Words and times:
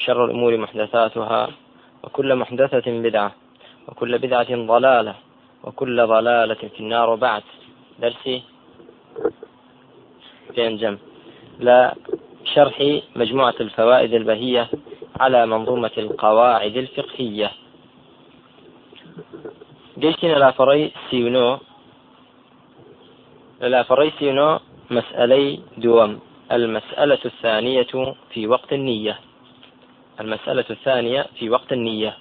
شر 0.00 0.24
الأمور 0.24 0.56
محدثاتها 0.56 1.48
وكل 2.04 2.36
محدثة 2.36 2.86
بدعة 2.86 3.34
وكل 3.88 4.18
بدعة 4.18 4.66
ضلالة 4.66 5.14
وكل 5.64 6.06
ضلالة 6.06 6.54
في 6.54 6.80
النار 6.80 7.10
وبعد. 7.10 7.42
درسي؟ 7.98 8.42
في 10.54 10.66
أنجم 10.66 10.98
لا 11.60 11.94
شرح 12.44 13.00
مجموعة 13.16 13.54
الفوائد 13.60 14.14
البهية 14.14 14.68
على 15.20 15.46
منظومة 15.46 15.90
القواعد 15.98 16.76
الفقهية. 16.76 17.50
قلتنا 20.02 20.32
لا 20.32 20.50
فري 20.50 20.92
سيونو 21.10 21.58
لا 23.60 23.82
فري 23.82 24.10
سيونو 24.18 24.58
مسألي 24.90 25.60
دوم 25.76 26.20
المسألة 26.52 27.18
الثانية 27.24 27.92
في 28.32 28.46
وقت 28.46 28.72
النية. 28.72 29.29
المسألة 30.20 30.64
الثانية 30.70 31.26
في 31.38 31.50
وقت 31.50 31.72
النية. 31.72 32.16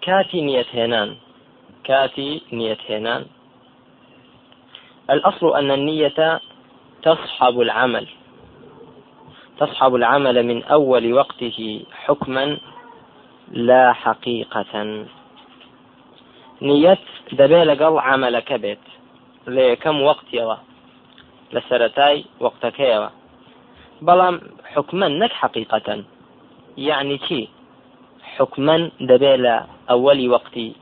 كاتي 0.00 0.40
نية 0.40 0.66
هنان. 0.74 1.16
كاتي 1.84 2.42
نية 2.52 2.78
هنان. 2.90 3.26
الأصل 5.10 5.56
أن 5.56 5.70
النية 5.70 6.40
تصحب 7.02 7.60
العمل. 7.60 8.06
تصحب 9.58 9.94
العمل 9.94 10.46
من 10.46 10.62
أول 10.62 11.12
وقته 11.12 11.84
حكما 11.92 12.58
لا 13.50 13.92
حقيقة. 13.92 15.04
نية 16.62 16.98
دبيل 17.32 17.70
قل 17.70 17.98
عمل 17.98 18.40
كبت 18.40 18.78
لكم 19.46 20.02
وقت 20.02 20.24
يوا 20.32 20.54
لسرتاي 21.52 22.24
وقت 22.40 22.66
كيوا 22.66 23.08
بەڵام 24.02 24.36
حکمەن 24.74 25.12
نەک 25.22 25.32
حقیقەتەن 25.40 26.00
یعنی 26.76 27.18
چی 27.26 27.48
حکمەن 28.36 28.82
دەبێت 29.10 29.38
لە 29.44 29.56
ئەوەلی 29.88 30.30
وەقتی 30.34 30.74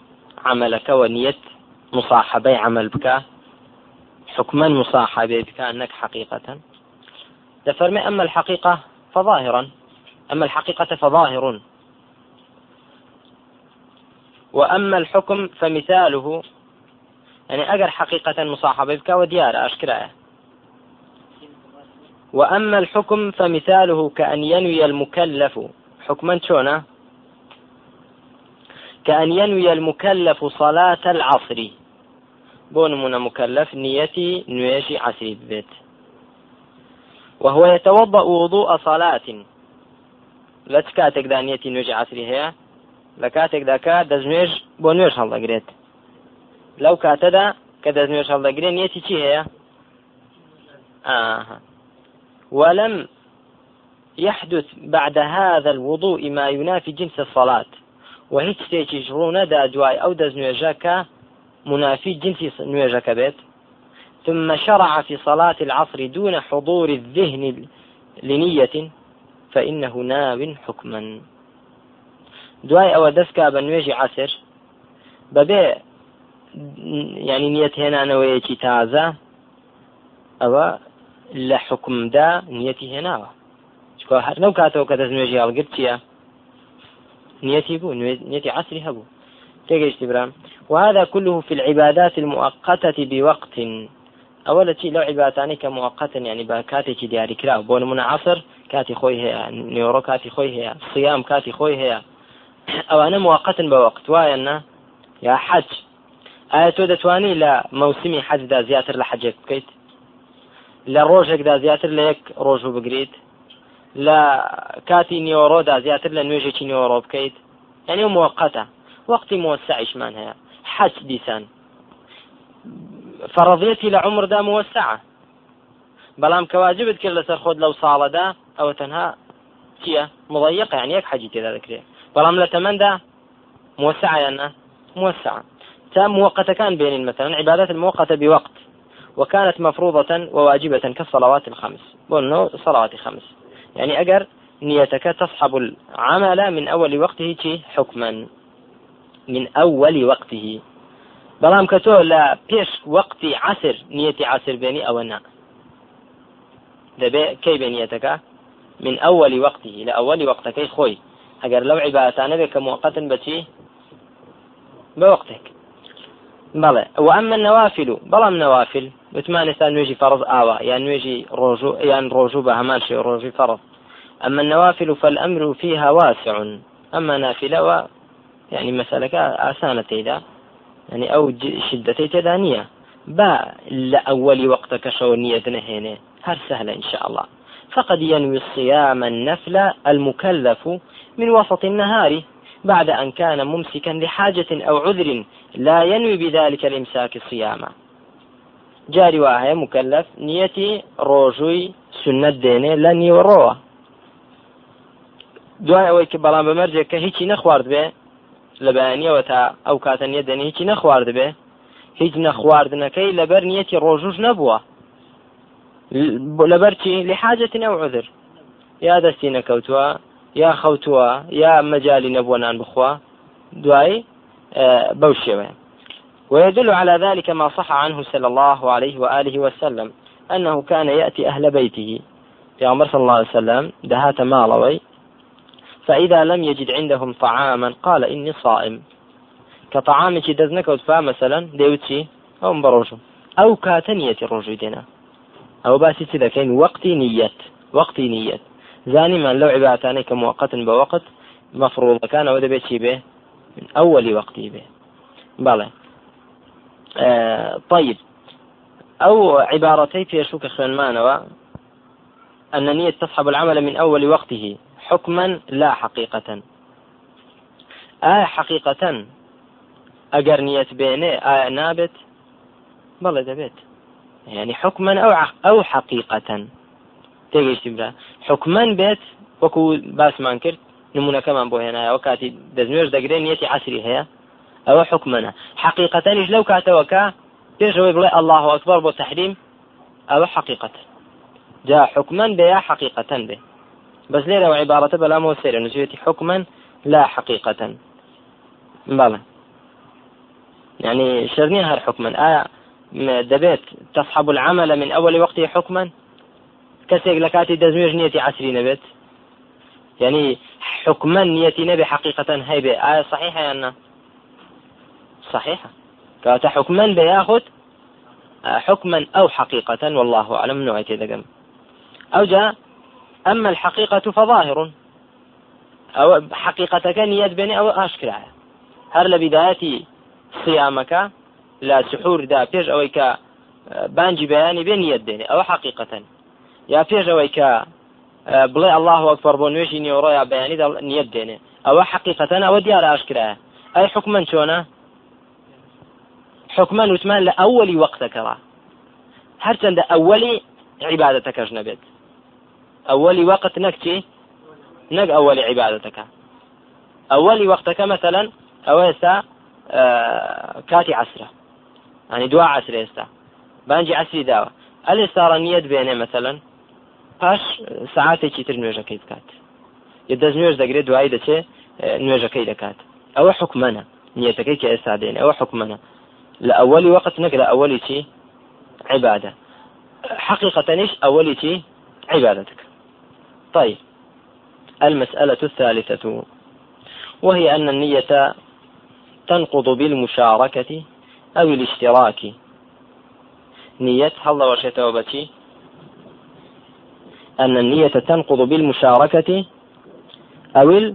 عملەکەەوە 0.50 1.06
نیەت 1.16 1.40
مصاحبەی 1.92 2.56
عمل 2.64 2.88
بکە 2.94 3.16
حكما 4.36 4.68
مصاحبة 4.68 5.40
بك 5.40 5.60
أنك 5.60 5.92
حقيقة. 5.92 6.58
دفرمي 7.66 8.08
أما 8.08 8.22
الحقيقة 8.22 8.78
فظاهرا 9.14 9.70
أما 10.32 10.44
الحقيقة 10.44 10.96
فظاهر. 10.96 11.60
وأما 14.52 14.98
الحكم 14.98 15.48
فمثاله 15.48 16.42
يعني 17.50 17.74
أجر 17.74 17.90
حقيقة 17.90 18.44
مصاحبة 18.44 18.94
بك 18.94 19.08
وديار 19.08 19.66
أشكرا 19.66 20.10
وأما 22.32 22.78
الحكم 22.78 23.30
فمثاله 23.30 24.08
كأن 24.08 24.44
ينوي 24.44 24.84
المكلف. 24.84 25.60
حكما 26.06 26.40
شونا 26.48 26.82
كأن 29.04 29.32
ينوي 29.32 29.72
المكلف 29.72 30.44
صلاة 30.44 31.04
العصر. 31.06 31.68
بون 32.70 33.04
من 33.04 33.18
مكلف 33.18 33.74
نيتي 33.74 34.44
نويشي 34.48 34.98
عصر 34.98 35.34
بيت. 35.48 35.66
وهو 37.40 37.66
يتوضأ 37.66 38.20
وضوء 38.20 38.76
صلاة. 38.76 39.44
لا 40.66 40.80
تكاتك 40.80 41.26
دا 41.26 41.40
نيتي 41.40 41.70
نويشي 41.70 41.92
عصر 41.92 42.16
هي. 42.16 42.52
لكاتك 43.18 43.62
دا 43.62 43.76
كات 43.76 44.06
دزنويش 44.06 44.64
بو 44.78 44.92
نويش 44.92 45.18
هلا 45.18 45.36
قريت. 45.36 45.64
لو 46.78 46.96
كاتدا 46.96 47.54
كدزنويش 47.82 48.30
هلا 48.30 48.48
قريت 48.48 48.64
نيتي 48.64 49.00
چي 49.00 49.22
هي؟ 49.22 49.44
آه. 51.06 51.46
ولم 52.52 53.08
يحدث 54.18 54.64
بعد 54.76 55.18
هذا 55.18 55.70
الوضوء 55.70 56.30
ما 56.30 56.48
ينافي 56.48 56.92
جنس 56.92 57.20
الصلاة. 57.20 57.70
وهيك 58.30 58.58
شتێکی 58.62 59.08
ڕوو 59.08 59.32
نەدا 59.36 59.66
دوای 59.66 59.98
ئەو 60.02 60.12
دەست 60.14 61.06
منافي 61.66 62.14
جنس 62.14 62.60
نوێژەکە 62.60 63.10
بيت. 63.10 63.34
ثم 64.26 64.56
شرع 64.56 65.02
في 65.02 65.16
صلاة 65.16 65.56
العصر 65.60 66.06
دون 66.06 66.40
حضور 66.40 66.88
الذهن 66.88 67.66
لنية 68.22 68.90
فإنه 69.52 69.96
ناو 69.96 70.54
حكما. 70.66 71.20
ئەوە 72.94 73.10
دەستکا 73.18 73.50
بە 73.50 73.60
نوێژی 73.66 73.92
عسر 73.92 74.30
بەبێ 75.34 75.76
يعني 77.28 77.48
نية 77.50 77.72
هنا 77.78 78.04
نويتي 78.04 78.54
تازة 78.54 79.14
أو 80.42 80.78
لە 81.34 81.58
حکمدا 81.66 82.28
نیەتی 82.58 82.86
هێناوە 82.94 83.28
چکە 84.00 84.16
هەر 84.26 84.36
نەو 84.42 84.52
کاتەوە 84.58 84.88
کە 84.88 84.94
دەست 85.00 85.12
نوێژی 85.16 85.42
هەڵگرت 85.42 85.70
چییە 85.76 85.96
نيتي 87.42 87.78
بو 87.78 87.92
نيتي 87.92 88.50
عصري 88.50 88.80
هبو. 88.80 89.02
تيجي 89.68 90.06
برام 90.06 90.32
وهذا 90.68 91.04
كله 91.04 91.40
في 91.40 91.54
العبادات 91.54 92.18
المؤقتة 92.18 92.94
بوقت. 92.98 93.58
أولا 94.48 94.74
شيء 94.74 94.92
لو 94.92 95.00
عبادتاني 95.00 95.56
كمؤقتا 95.56 96.18
يعني 96.18 96.44
بكاتي 96.44 97.06
دياري 97.06 97.34
كلا 97.34 97.60
بون 97.60 97.84
من 97.84 98.00
عصر 98.00 98.42
كاتي 98.70 98.94
خوي 98.94 99.22
هي 99.22 99.50
نيورو 99.50 100.00
كاتي 100.00 100.30
خوي 100.30 100.50
هي 100.56 100.74
صيام 100.94 101.22
كاتي 101.22 101.52
خوي 101.52 101.76
هي 101.76 102.02
أو 102.90 103.00
أنا 103.00 103.18
مؤقتا 103.18 103.62
بوقت. 103.62 104.10
وايا 104.10 104.62
يا 105.22 105.36
حج. 105.36 105.64
آية 106.54 106.70
دەتوانی 106.70 107.34
لە 107.34 107.72
موسمی 107.72 108.20
حەجدا 108.20 108.62
زیاتر 108.62 108.96
لە 109.02 109.04
حەجێک 109.10 109.34
بکەیت 109.42 109.64
لە 110.86 111.02
ڕۆژێکدا 111.10 111.54
زیاتر 111.64 111.90
لە 111.98 112.02
یەک 112.10 112.20
ڕۆژ 112.44 112.64
و 112.64 112.72
بگریت. 112.76 113.12
لە 114.06 114.20
کاتی 114.88 115.18
نیۆڕۆدا 115.26 115.76
زیاتر 115.86 116.10
لە 116.18 116.22
نوێژێکی 116.28 116.64
نیۆڕۆ 116.70 116.98
بکەیت. 117.04 117.36
یعنی 117.88 118.04
موقتە 118.16 118.64
وەختی 119.10 119.36
مۆسعیشمان 119.44 120.12
هەیە. 120.20 120.34
حەج 120.74 120.94
دیسان. 121.08 121.42
فەڕەضێتی 123.34 123.92
لە 123.94 123.98
عمردا 124.06 124.40
موسعە 124.50 124.96
بەڵام 126.22 126.44
کەواجبت 126.52 126.98
کرد 127.02 127.14
لەسەر 127.18 127.38
خۆت 127.42 127.56
لەو 127.62 127.72
ساڵەدا 127.82 128.26
ئەوە 128.58 128.74
تەنها 128.80 129.06
چییە؟ 129.82 130.04
مضيق 130.34 130.74
يعني 130.74 130.92
یەک 130.98 131.04
حەجی 131.10 131.28
تێدا 131.34 131.50
دەکرێت 131.56 131.84
بەڵام 132.14 132.36
لە 132.42 132.46
تەمەندا 132.54 132.90
موسعە 133.82 134.18
یاننا 134.24 134.48
موسعە 134.96 135.42
تا 135.94 136.08
موقتەکان 136.08 136.72
بينين 136.80 137.04
مثلا 137.04 137.36
عبادات 137.36 137.70
المؤقتة 137.70 138.16
بوقت 138.16 138.56
وكانت 139.16 139.60
مفروضة 139.60 140.28
وواجبة 140.32 140.78
كالصلوات 140.78 141.48
الخمس. 141.48 141.80
بونو 142.10 142.48
صلوات 142.48 142.96
خمس 142.96 143.22
يعني 143.76 144.00
أجر 144.00 144.26
نيتك 144.62 145.02
تصحب 145.02 145.56
العمل 145.56 146.50
من 146.50 146.68
أول 146.68 146.98
وقته 146.98 147.60
حكما. 147.74 148.26
من 149.28 149.48
أول 149.56 150.04
وقته. 150.04 150.60
کە 151.42 151.78
تۆ 151.84 152.02
لە 152.12 152.22
پێش 152.50 152.70
وەقتی 152.86 153.34
عسر 153.42 153.76
نیەتی 153.90 154.24
عسر 154.24 154.54
بێنی 154.62 154.86
ئەوە 154.86 155.02
نا 155.10 155.18
دەبێ 157.00 157.24
کەی 157.44 157.58
من 158.80 158.96
ئەوەلی 159.04 159.40
وەقتی 159.46 159.84
لە 159.86 159.92
ئەوەلی 159.98 160.28
وەقتەکەی 160.30 160.68
خۆی 160.74 160.96
ئەگەر 161.42 161.62
لەو 161.68 161.78
عیباتانە 161.84 162.36
بێت 162.40 162.50
کە 162.54 162.60
موقتن 162.66 163.06
بەچی 163.10 163.38
بە 164.98 165.06
وەقتێک 165.12 165.44
بەڵێ 166.62 166.84
وأما 167.06 167.34
النوافل 167.38 167.90
بەڵام 168.12 168.34
نوافل. 168.42 168.86
وتمان 169.14 169.48
ئێستا 169.48 169.66
نوێژی 169.74 170.00
فرض 170.02 170.20
ئاوا 170.22 170.56
یان 170.62 170.82
نوێژی 170.86 171.26
ڕۆژوو 171.40 171.84
یان 171.90 172.04
ڕۆژوو 172.10 172.44
بە 172.46 172.52
هەمان 172.60 172.80
شێ 172.86 173.30
فرض. 173.38 173.60
أما 174.26 174.42
النوافل 174.42 174.96
فالأمر 174.96 175.54
فيها 175.54 175.90
واسع. 175.90 176.44
أما 176.94 177.18
نافلة 177.18 177.62
و 177.62 177.84
يعني 178.52 178.72
مسألة 178.72 179.18
آسانة 179.50 179.82
تيدا 179.82 180.22
يعني 180.88 181.14
أو 181.14 181.32
شدتي 181.70 182.08
تدانية 182.08 182.66
با 183.06 183.52
لأول 183.70 184.48
وقتك 184.48 184.88
شو 184.88 185.14
نية 185.14 185.42
هنا 185.46 185.96
هر 186.22 186.38
سهلة 186.48 186.72
إن 186.72 186.82
شاء 186.82 187.06
الله. 187.08 187.24
فقد 187.72 188.02
ينوي 188.02 188.36
الصيام 188.36 189.04
النفل 189.04 189.70
المكلف 189.86 190.68
من 191.18 191.30
وسط 191.30 191.64
النهار 191.64 192.22
بعد 192.64 192.90
أن 192.90 193.12
كان 193.12 193.46
ممسكا 193.46 193.90
لحاجة 193.90 194.46
أو 194.52 194.76
عذر 194.76 195.24
لا 195.54 195.82
ينوي 195.82 196.16
بذلك 196.16 196.66
الإمساك 196.66 197.18
صياما. 197.30 197.68
جاری 198.90 199.18
وا 199.24 199.34
هەیە 199.42 199.56
مکەلف 199.62 200.06
نیەتی 200.26 200.70
ڕۆژووی 201.08 201.70
سنت 202.04 202.36
دێنێ 202.44 202.72
لە 202.84 202.92
نیوەڕۆوە 203.00 203.54
دوای 205.66 205.86
ئەوەی 205.88 206.06
کە 206.12 206.18
بەڵام 206.24 206.44
بەمەرجێک 206.48 206.86
کە 206.92 206.98
هیچی 207.04 207.24
نەخوارد 207.32 207.66
بێ 207.72 207.84
لە 208.64 208.70
بەیانیەوە 208.76 209.22
تا 209.30 209.40
ئەو 209.66 209.78
کاتە 209.84 210.06
نیە 210.12 210.22
دەنی 210.28 210.44
هیچی 210.48 210.64
نەخوارد 210.70 211.08
بێ 211.16 211.28
هیچ 212.00 212.14
نەخواردنەکەی 212.26 213.10
لەبەر 213.18 213.42
نیەتی 213.50 213.80
ڕۆژوش 213.84 214.16
نەبووە. 214.26 214.58
لەبەر 216.52 216.72
چی؟ 216.82 216.92
لحاجەتی 217.10 217.58
نەو 217.64 217.74
عذر. 217.84 218.06
یا 218.88 218.96
دەستی 219.04 219.34
نەکەوتووە 219.36 219.86
یا 220.42 220.50
خەوتووە 220.60 221.08
یا 221.42 221.52
مەجای 221.70 222.14
نەبووە 222.16 222.38
نان 222.44 222.56
بخوا. 222.58 222.90
دوای 223.64 224.04
بەو 225.00 225.14
شێوەیە. 225.22 225.61
ويدل 226.32 226.70
على 226.70 226.92
ذلك 227.06 227.30
ما 227.30 227.48
صح 227.48 227.72
عنه 227.72 228.02
صلى 228.02 228.26
الله 228.26 228.70
عليه 228.70 228.98
وآله 228.98 229.38
وسلم 229.38 229.92
أنه 230.30 230.62
كان 230.62 230.88
يأتي 230.88 231.28
أهل 231.28 231.50
بيته. 231.50 232.00
في 232.58 232.66
عمر 232.66 232.86
صلى 232.86 233.00
الله 233.00 233.12
عليه 233.12 233.28
وسلم 233.28 233.72
دهات 233.84 234.20
مالوي 234.20 234.80
فإذا 235.86 236.24
لم 236.24 236.44
يجد 236.44 236.70
عندهم 236.70 237.12
طعاما 237.12 237.74
قال 237.82 238.04
إني 238.04 238.32
صائم. 238.32 238.82
كطعامك 239.70 240.30
دزنك 240.30 240.68
ودفا 240.68 241.00
مثلا 241.00 241.40
ديوتشي 241.40 242.06
أو 242.42 242.52
مبروجو 242.52 242.96
أو 243.38 243.56
كاتنية 243.56 244.16
الرجو 244.22 244.54
دينا. 244.54 244.84
أو 245.66 245.78
باسي 245.78 246.04
كذا 246.04 246.28
كاين 246.28 246.50
وقتي 246.50 246.94
نية 246.94 247.30
وقتي 247.72 248.08
نية 248.08 248.38
زاني 248.86 249.18
من 249.18 249.38
لو 249.38 249.48
عبادتاني 249.48 250.02
كمؤقت 250.02 250.54
بوقت 250.54 251.02
مفروض 251.54 251.98
كان 251.98 252.28
وده 252.28 252.46
بيتشي 252.48 252.78
به 252.78 253.00
من 253.56 253.66
أول 253.76 254.14
وقتي 254.14 254.48
به. 254.48 254.62
بلى 255.38 255.68
طيب. 257.70 257.96
أو 259.02 259.38
عبارتي 259.38 260.04
في 260.04 260.24
شوك 260.24 260.46
خوێنمانەوە 260.46 261.20
أن 262.54 262.68
النية 262.68 262.90
تصحب 262.90 263.28
العمل 263.28 263.60
من 263.60 263.76
أول 263.76 264.06
وقته 264.06 264.56
حكما 264.78 265.40
لا 265.48 265.72
حقيقة. 265.72 266.42
آه 268.04 268.24
حقيقة. 268.24 269.04
أجر 270.12 270.40
نية 270.40 270.66
بينه 270.72 271.06
آه 271.06 271.48
نابت. 271.48 271.90
بەڵێ 273.02 273.22
دەبێت 273.26 273.58
يعني 274.26 274.54
حكما 274.54 275.00
أو 275.00 275.10
أو 275.46 275.62
حقيقة. 275.62 276.46
تێگەیشتی 277.32 277.70
برا 277.76 277.92
حكما 278.28 278.64
بێت 278.78 279.02
وەکو 279.42 279.60
باسمان 279.98 280.38
کرد 280.44 280.58
نمونونەکەمان 280.94 281.46
بۆ 281.50 281.56
هێنایەوە 281.64 282.00
کاتی 282.06 282.28
دەزمێش 282.56 282.88
دەگرێت 282.94 283.22
نیەتی 283.26 283.50
عسری 283.54 283.84
هەیە 283.86 284.02
ئەوە 284.66 284.84
حکمەنە 284.90 285.30
حقیقەتەنیش 285.64 286.28
لەو 286.34 286.42
کاتەوەکە 286.50 287.02
پێشەوەی 287.58 287.94
بڵێ 287.96 288.10
الله 288.18 288.42
ئەکبەر 288.52 288.78
بۆ 288.84 288.90
تحریم 289.00 289.32
ئەوە 290.10 290.26
حقیقەت 290.34 290.74
جا 291.68 291.80
حكما 291.94 292.26
بيا 292.28 292.58
حقيقة 292.68 293.18
به 293.28 293.38
بس 294.10 294.28
لو 294.28 294.52
عبارة 294.52 294.96
بلا 294.96 295.18
مو 295.18 295.34
سير 295.34 295.58
نسيتي 295.58 295.96
حكما 295.96 296.44
لا 296.84 297.06
حقيقة. 297.06 297.74
بلى 298.86 299.20
يعني 300.80 301.28
شرنيها 301.28 301.76
حكما 301.76 302.10
آية 302.28 302.46
دبيت. 303.22 303.60
تصحب 303.94 304.30
العمل 304.30 304.78
من 304.78 304.92
أول 304.92 305.20
وقته 305.20 305.46
حكما. 305.46 305.90
كسيك 306.88 307.18
لكاتي 307.18 307.56
دزميج 307.56 307.94
نيتي 307.94 308.20
عسري 308.20 308.52
نبت 308.52 308.80
يعني 310.00 310.38
حكما 310.60 311.24
نيتي 311.24 311.64
نبي 311.64 311.84
حقيقة 311.84 312.34
هيبة 312.34 312.70
آية 312.70 313.02
صحيحة 313.02 313.50
أنا. 313.50 313.74
صحيحة. 315.32 315.70
كاتا 316.24 316.48
حكما 316.48 316.86
بياخذ 316.86 317.40
حكما 318.44 319.06
أو 319.16 319.28
حقيقة 319.28 319.82
والله 319.98 320.36
أعلم 320.36 320.62
نوعيتي 320.62 320.96
دقم 320.96 321.22
أو 322.14 322.24
جاء 322.24 322.54
أما 323.26 323.48
الحقيقة 323.48 324.10
فظاهر. 324.10 324.70
أو 325.96 326.22
حقيقة 326.32 327.04
نية 327.04 327.26
بني 327.26 327.58
أو 327.58 327.68
أشكرا 327.68 328.18
هر 328.92 329.06
لبداية 329.06 329.82
صيامك 330.44 331.10
لا 331.60 331.82
سحور 331.82 332.24
دا 332.24 332.44
بيج 332.44 332.70
أويك 332.70 333.16
بانجي 333.86 334.26
بياني 334.26 334.64
بين 334.64 334.82
يديني 334.82 335.24
أو 335.24 335.42
حقيقة. 335.42 336.02
يا 336.68 336.82
پێش 336.82 337.06
ئەوەی 337.08 337.30
کە 337.36 337.48
بڵێ 338.54 338.70
الله 338.78 339.00
وەکفەر 339.08 339.34
بۆ 339.40 339.46
نوێژی 339.54 339.82
نیۆڕۆیا 339.84 340.24
بەیانی 340.30 340.56
نیەت 340.88 341.08
دێنێ 341.14 341.36
ئەوە 341.66 341.82
حقیقەتەن 341.92 342.42
ئەوە 342.46 342.60
دیارە 342.66 342.88
ئاشکرایە 342.92 343.34
ئەی 343.76 343.86
حکومن 343.94 344.24
چۆنە 344.30 344.58
حکومن 346.56 346.88
وتمان 346.90 347.20
لە 347.28 347.32
ئەوەلی 347.40 347.76
وەقتەکەڕا 347.82 348.36
هەرچەندە 349.46 349.82
ئەوەلی 349.92 350.36
عیباەتەکەش 350.90 351.48
نەبێت 351.58 351.82
ئەوەلی 352.90 353.24
وەقت 353.30 353.54
نەکچی 353.64 353.96
نەک 354.96 355.08
ئەوەلی 355.16 355.42
عیباەتەکە 355.50 356.04
ئەوەلی 357.12 357.46
وەقتەکە 357.52 357.84
مەسەەن 357.92 358.26
ئەوە 358.66 358.84
ئێستا 358.88 359.14
کاتی 360.70 360.94
عسرە 361.02 361.28
ینی 362.12 362.28
دوا 362.32 362.46
عسر 362.56 362.74
ئێستا 362.80 363.04
بانجی 363.68 363.94
عسری 364.02 364.24
داوە 364.30 364.50
ئەلێ 364.88 365.06
ساڕە 365.14 365.36
نیەت 365.44 365.64
بێنێ 365.72 365.94
مەسەەن 366.02 366.36
پاش 367.20 367.42
سعاتێکی 367.94 368.44
تر 368.46 368.56
نوێژەکەی 368.62 368.98
بکات 369.02 369.28
یە 370.10 370.16
دەست 370.22 370.36
نوێژ 370.40 370.56
دەگرێت 370.62 370.84
دوایی 370.88 371.10
دەچێ 371.14 371.38
نوێژەکەی 372.04 372.44
دەکات 372.50 372.78
ئەوە 373.16 373.32
حکومەنە 373.40 373.82
نیەتەکەی 374.20 374.56
کە 374.60 374.66
ئێستا 374.72 374.94
دێن 375.00 375.16
ئەوە 375.20 375.34
حکومەنە 375.40 375.76
وەقت 376.42 377.14
نەک 377.20 377.34
لە 377.40 377.46
ئەوەلی 377.50 377.80
چی 377.86 378.06
عیبادە 378.90 379.32
حقيقة 380.04 380.88
أولي 381.04 381.34
شيء 381.34 381.62
عبادتك. 382.08 382.66
طيب. 383.54 383.76
المسألة 384.82 385.38
الثالثة 385.42 386.24
وهي 387.22 387.54
أن 387.54 387.68
النية 387.68 388.34
تنقض 389.26 389.68
بالمشاركة 389.68 390.82
أو 391.36 391.48
الاشتراك. 391.48 392.32
نية 393.80 394.12
هل 394.22 394.42
وشيته 394.42 394.86
وبتي 394.86 395.28
أن 397.40 397.56
النية 397.56 397.86
تنقض 397.86 398.40
بالمشاركة 398.48 399.44
أو 400.56 400.94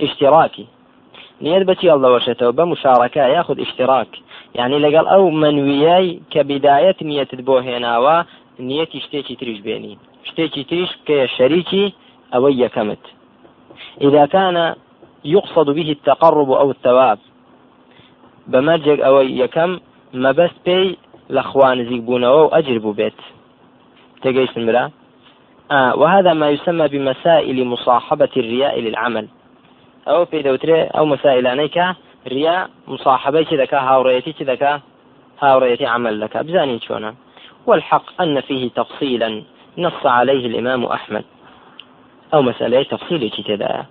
الاشتراك. 0.00 0.56
نێت 1.44 1.62
بەچی 1.68 1.90
ئەڵەوەشێتەوە 1.92 2.52
بە 2.58 2.64
مشارەکە 2.72 3.22
یاخود 3.36 3.58
ئیشتراک 3.62 4.12
یعنی 4.58 4.76
لەگەڵ 4.84 5.06
ئەو 5.12 5.24
منویای 5.42 6.20
کە 6.32 6.40
بیدایەت 6.48 6.98
نیەتت 7.10 7.40
بۆ 7.46 7.56
هێناوە 7.66 8.16
نیەتی 8.68 9.00
شتێکی 9.04 9.36
تریش 9.40 9.60
بێنی. 9.66 9.94
شتێکی 10.28 10.64
تریش 10.70 10.90
کە 11.06 11.18
شەریکی 11.36 11.84
ئەوەی 12.32 12.56
یەکەمت. 12.64 13.04
إذا 14.06 14.26
كان 14.26 14.74
يقصد 15.24 15.70
به 15.76 15.88
التقرب 15.96 16.50
أو 16.50 16.70
الثواب 16.70 17.18
بمرجك 18.46 19.00
أو 19.00 19.22
يكم 19.22 19.80
ما 20.14 20.32
بس 20.32 20.50
بي 20.64 20.98
لأخوان 21.30 21.88
زيبونه 21.88 22.26
أو 22.26 22.48
أجرب 22.48 22.96
بيت 22.96 23.20
تجيش 24.22 24.56
المرأة 24.56 24.90
آه 25.70 25.96
وهذا 25.96 26.32
ما 26.32 26.50
يسمى 26.50 26.88
بمسائل 26.88 27.64
مصاحبة 27.64 28.28
الرياء 28.36 28.80
للعمل. 28.80 29.28
أو 30.08 30.24
في 30.24 30.42
دوتري 30.42 30.82
أو 30.82 31.04
مسائل 31.04 31.46
أنيك 31.46 31.78
رياء 32.28 32.70
مصاحبة 32.88 33.42
كذا 33.42 33.80
هاوريتي 33.80 34.32
كذا 34.32 34.80
هاوريتي 35.40 35.86
عمل 35.86 36.20
لك. 36.20 36.36
بزاني 36.36 36.80
شونا. 36.80 37.14
والحق 37.66 38.22
أن 38.22 38.40
فيه 38.40 38.70
تفصيلا 38.70 39.42
نص 39.78 40.06
عليه 40.06 40.46
الإمام 40.46 40.84
أحمد. 40.84 41.24
أو 42.34 42.42
مسألة 42.42 42.82
تفصيل 42.82 43.30
كذا. 43.46 43.86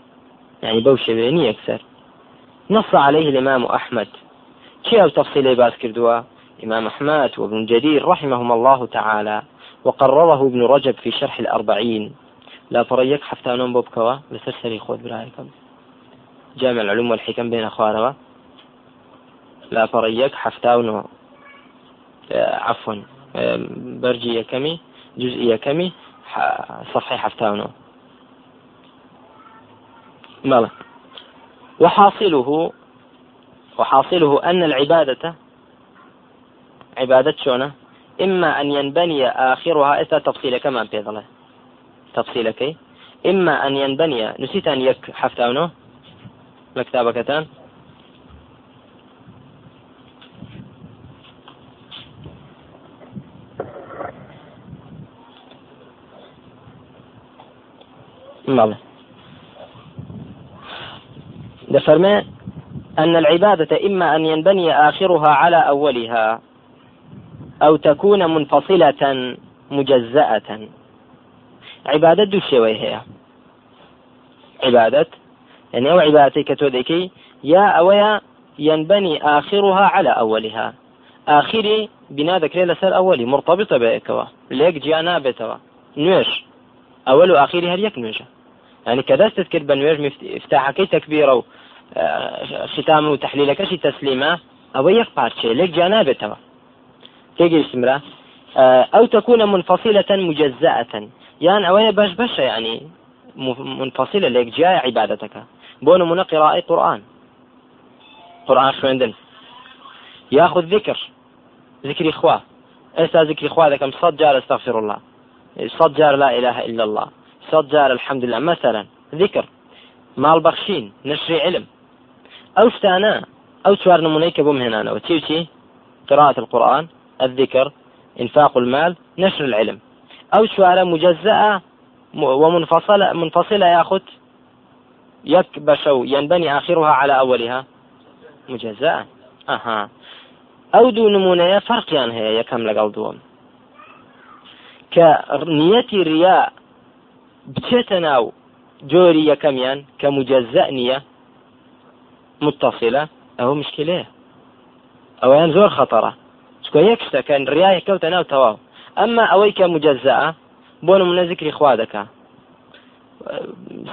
يعني 0.64 0.82
بوشة 0.82 1.14
بيني 1.14 1.50
أكثر. 1.50 1.82
نص 2.70 2.96
عليه 2.96 3.30
الإمام 3.30 3.66
أحمد. 3.66 4.08
كي 4.84 5.02
أو 5.02 5.10
تفصيل 5.10 5.56
باس 5.56 5.74
كردوا؟ 5.74 6.22
إمام 6.64 6.88
أحمد 6.88 7.32
وابن 7.38 7.66
جرير 7.66 8.08
رحمهما 8.08 8.54
الله 8.56 8.86
تعالى. 8.86 9.42
وقرره 9.84 10.48
ابن 10.48 10.62
رجب 10.62 10.96
في 10.96 11.12
شرح 11.12 11.40
الأربعين. 11.40 12.16
لا 12.72 12.84
فريك 12.84 13.24
حفتانون 13.24 13.74
بوبكوا. 13.74 14.16
لسرسري 14.32 14.80
خود 14.80 15.04
برأيكم. 15.04 15.50
جامع 16.58 16.82
العلوم 16.82 17.12
والحكم 17.12 17.50
بين 17.50 17.64
أخوانوا 17.64 18.14
لا 19.72 19.86
فريك 19.86 20.36
حفتاون 20.36 21.04
عفوا 22.32 22.96
برجي 23.76 24.44
كمي 24.44 24.80
جزئية 25.18 25.56
كمي 25.56 25.92
صفحي 26.94 27.18
حفتاونو 27.18 27.68
مالا 30.44 30.70
وحاصله 31.80 32.72
وحاصله 33.78 34.44
أن 34.44 34.64
العبادة 34.64 35.36
عبادة 36.98 37.36
شونة 37.44 37.72
إما 38.22 38.62
أن 38.62 38.72
ينبني 38.72 39.30
آخرها 39.30 40.02
إذا 40.02 40.20
تفصيل 40.20 40.58
كما 40.58 40.84
بيضله؟ 40.84 41.24
تفصيل 42.14 42.52
كي؟ 42.52 42.78
إما 43.26 43.68
أن 43.68 43.76
ينبني 43.76 44.34
نسيت 44.40 44.68
أن 44.68 44.82
يك 44.82 45.12
حفتاونو 46.76 47.10
مكتابكتان 47.10 47.46
بله 58.48 58.78
دفرما 61.68 62.26
أن 63.00 63.16
العبادة 63.16 63.86
إما 63.86 64.16
أن 64.16 64.26
ينبني 64.26 64.90
آخرها 64.90 65.28
على 65.28 65.58
أولها 65.58 66.42
أو 67.62 67.76
تكون 67.76 68.34
منفصلة 68.36 69.36
مجزأة. 69.72 70.60
عبادة 71.86 72.24
دو 72.24 72.40
هي 72.66 73.02
عبادة 74.64 75.08
يعني 75.76 75.92
أو 75.92 76.00
عبادتي 76.00 76.44
كتوديكي 76.44 77.12
يا 77.44 77.68
أويا 77.68 78.22
ينبني 78.60 79.24
آخرها 79.24 79.86
على 79.86 80.10
أولها. 80.10 80.74
آخري 81.28 81.90
بنا 82.10 82.40
ذكري 82.40 82.66
لسر 82.66 82.96
أولي 82.96 83.26
مرتبطة 83.26 83.78
بيكوا 83.78 84.24
ليك 84.52 84.76
جيانا 84.78 85.20
بيتوا. 85.20 85.56
نوش. 85.98 86.44
أول 87.08 87.32
وآخري 87.32 87.70
هل 87.70 87.84
يك 87.84 87.98
يعني 88.88 89.02
كذا 89.04 89.30
تذكر 89.30 89.64
بنويش 89.64 90.14
افتاحكي 90.24 90.86
تكبيره 90.86 91.44
آه، 91.98 92.66
ختام 92.66 93.08
وتحليلك 93.08 93.64
شي 93.64 93.78
تسليمة 93.78 94.40
أو 94.76 94.90
يك 94.90 95.08
بارشي. 95.18 95.54
ليك 95.54 95.70
جيانا 95.70 96.04
بيتوا. 96.04 96.36
تيجي 97.38 97.62
استمرا 97.62 98.02
آه، 98.58 98.88
أو 98.96 99.06
تكون 99.06 99.52
منفصلة 99.52 100.06
مجزأة. 100.10 101.10
يعني 101.42 101.70
أويا 101.70 101.92
باش 101.92 102.14
باش 102.14 102.40
يعني 102.40 102.82
منفصلة 103.60 104.28
ليك 104.28 104.48
جاي 104.48 104.76
عبادتك. 104.76 105.44
بون 105.82 106.02
من 106.02 106.24
قراءة 106.24 106.60
قرآن. 106.60 107.02
قرآن 108.48 108.72
خوێندن 108.72 109.14
ياخذ 110.32 110.62
ذكر. 110.62 110.98
ذكر 111.86 112.10
إخوة. 112.10 112.42
ئێستا 112.98 113.18
ذكر 113.18 113.48
إخوة 113.48 113.68
ذكر 113.68 113.92
صد 113.92 114.18
جار 114.18 114.38
أستغفر 114.38 114.80
الله. 114.80 114.98
صد 115.68 115.94
جار 115.94 116.16
لا 116.16 116.38
إله 116.38 116.66
إلا 116.66 116.84
الله. 116.84 117.08
صد 117.52 117.70
جار 117.70 117.92
الحمد 117.92 118.26
لله. 118.26 118.40
مثلا 118.40 118.86
ذكر. 119.16 119.46
مال 120.18 120.40
بخشين. 120.40 120.94
نشر 121.06 121.40
علم. 121.40 121.66
أو 122.64 122.70
شتانا 122.70 123.26
أو 123.68 123.76
سوار 123.76 124.02
نمونيك 124.02 124.42
بوم 124.42 124.62
هنا 124.62 124.92
وتيوتي 124.92 125.48
قراءة 126.10 126.40
القرآن. 126.40 126.88
الذكر. 127.22 127.72
إنفاق 128.22 128.58
المال. 128.58 128.96
نشر 129.20 129.46
العلم. 129.46 129.80
أو 130.38 130.46
سوارة 130.46 130.84
مجزأة. 130.84 131.62
ومنفصلة. 132.14 133.14
منفصلة 133.14 133.68
ياخذ 133.68 134.00
يكبش 135.26 135.84
ينبني 135.88 136.58
آخرها 136.58 136.90
على 136.90 137.20
أولها. 137.20 137.66
مجزاء. 138.50 139.06
أها. 139.50 139.90
ئەو 140.76 140.90
دوو 140.96 141.10
نمونەیە 141.16 141.60
فەرقیان 141.68 142.10
هەیە 142.18 142.32
یەکەم 142.40 142.62
لەگەڵ 142.70 142.88
دووەم 142.96 143.18
کە 144.94 145.08
نیەتی 145.60 146.02
ڕیا 146.10 146.38
بچێتە 147.54 147.98
ناو 148.08 148.24
جۆری 148.92 149.28
یەکەمیان 149.32 149.80
کە 150.00 150.08
مجززە 150.18 150.66
نییە 150.78 150.98
متصلە 152.46 153.04
ئەوە 153.40 153.54
مشکلەیە 153.62 154.06
ئەویان 155.22 155.50
زۆر 155.56 155.70
خەتەڕە 155.78 156.12
چکە 156.64 156.80
یەک 156.90 157.00
شتەکەن 157.08 157.42
ڕای 157.54 157.84
کەوتە 157.88 158.08
ناو 158.14 158.24
تەواو 158.32 158.62
ئەمما 159.00 159.26
ئەوەی 159.32 159.56
کە 159.58 159.66
مجززە 159.74 160.16
بۆ 160.86 160.94
نمونە 161.02 161.24
ذکری 161.32 161.56
خوا 161.58 161.72
دەکا 161.82 162.04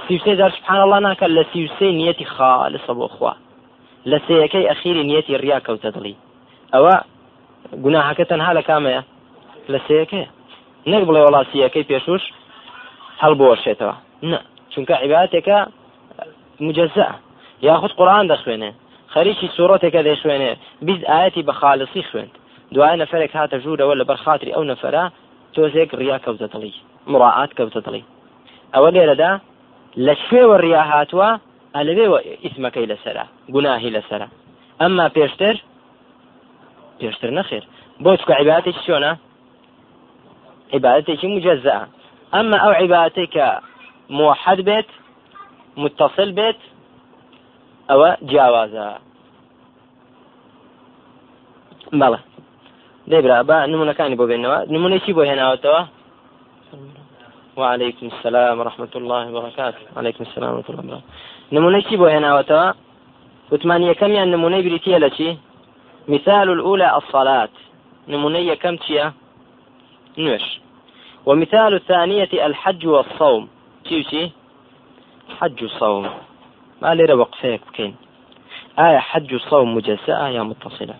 سیوسێ 0.07 0.33
دار 0.41 0.51
سبحان 0.57 0.79
الله 0.85 0.99
ناکە 1.07 1.27
لە 1.37 1.43
سیوسێ 1.51 1.87
نیەتی 1.99 2.25
خالصە 2.35 2.93
بۆ 2.99 3.07
خوا. 3.15 3.33
لە 4.11 4.17
سەیەکەی 4.27 4.69
ئەخیری 4.69 5.03
نیەتی 5.09 5.37
ڕیا 5.43 5.59
کەوتە 5.65 5.89
دڵی. 5.95 6.15
ئەوە 6.73 6.95
گوناهەکە 7.83 8.25
تەنها 8.31 8.51
لە 8.59 8.63
کامەیە. 8.69 9.01
لە 9.71 9.79
سەیەکەیە. 9.87 10.27
نەک 10.91 11.03
بڵێ 11.07 11.21
وڵا 11.27 11.41
سیەکەی 11.51 11.87
پێشوش 11.89 12.23
هەڵ 13.21 13.33
بۆشێتەوە 13.39 13.95
نه 14.31 14.39
چونکە 14.71 14.93
عیباتێکە 15.03 15.57
مجززە 16.65 17.09
یاخود 17.67 17.91
قورآان 17.97 18.25
دەخوێنێ. 18.31 18.71
خەریکی 19.13 19.47
سوورەتێکە 19.55 20.01
دەیخوێنێ 20.07 20.51
بیست 20.87 21.03
ئاەتی 21.11 21.43
بە 21.47 21.53
خالصی 21.61 22.03
خوێند. 22.09 22.33
دوای 22.73 22.97
نەفرێک 23.01 23.31
هاتە 23.39 23.57
ژوورەوە 23.63 23.93
لە 23.99 24.05
بەرخاتری 24.09 24.55
ئەو 24.55 24.63
نەفرە 24.71 25.03
تۆزێک 25.55 25.89
ڕیا 25.99 26.17
کەوتە 26.25 26.47
دڵی. 26.53 26.73
مڕعات 27.11 27.51
کەوتە 27.57 27.81
دڵی. 27.85 28.03
ئەوە 28.73 28.89
لێرەدا 28.95 29.31
لە 30.05 30.13
شوێوە 30.25 30.55
ڕیا 30.63 30.83
هاتووە 30.91 31.29
ئەلەوێەوە 31.75 32.19
ئیسمەکەی 32.43 32.89
لەسرە 32.91 33.25
گوناهی 33.53 33.93
لەسرە. 33.95 34.27
ئەمما 34.81 35.05
پێشتر 35.15 35.55
پێشتر 36.99 37.29
نەخێر. 37.37 37.63
بۆ 38.03 38.11
چکە 38.19 38.33
عیباتێکی 38.39 38.83
چۆنە؟ 38.87 39.11
عیباتێکی 40.73 41.27
مجززە 41.33 41.77
ئەمما 42.33 42.57
ئەو 42.63 42.73
عیباتێک 42.81 43.29
کە 43.35 43.47
موحد 44.17 44.59
بێت 44.67 44.89
متصل 45.81 46.29
بێت 46.37 46.59
ئەوە 47.89 48.09
جیاوازە. 48.29 48.87
بەڵێ. 52.01 52.19
دەیبرا 53.11 53.37
بە 53.49 53.57
نمونونەکانی 53.71 54.17
بۆ 54.19 54.25
بێنەوە. 54.31 54.59
نمونێکی 54.73 55.15
بۆ 55.17 55.23
هێناوەتەوە؟ 55.29 55.81
وعليكم 57.57 58.07
السلام 58.07 58.59
ورحمة 58.59 58.93
الله 58.95 59.23
وبركاته. 59.33 59.77
وعليكم 59.95 60.23
السلام 60.23 60.53
ورحمة 60.53 60.69
الله 60.69 60.83
وبركاته. 60.83 61.03
نمونەی 61.51 61.97
بۆ 61.97 62.07
هێناوەتەوە 62.13 62.75
وتمان 63.51 63.81
یەکەمیان 63.93 64.27
نمونەی 64.33 64.63
بریتە 64.65 64.97
لە 65.03 65.09
چی 65.17 65.37
مثال 66.07 66.49
الأولى 66.49 66.89
الصلاة. 66.99 67.49
نمونية 68.07 68.53
كم 68.53 68.75
تيا 68.75 69.13
نوش. 70.17 70.59
ومثال 71.25 71.73
الثانية 71.73 72.29
الحج 72.33 72.87
والصوم. 72.87 73.47
تيوتي 73.85 74.31
حج 75.39 75.63
وصوم. 75.63 76.09
ما 76.81 76.95
لي 76.95 77.13
وقفيك 77.13 77.61
بكين. 77.67 77.95
آية 78.79 78.97
حج 78.97 79.33
وصوم 79.33 79.75
مجزأة 79.75 80.27
يا 80.27 80.43
متصلة. 80.43 80.95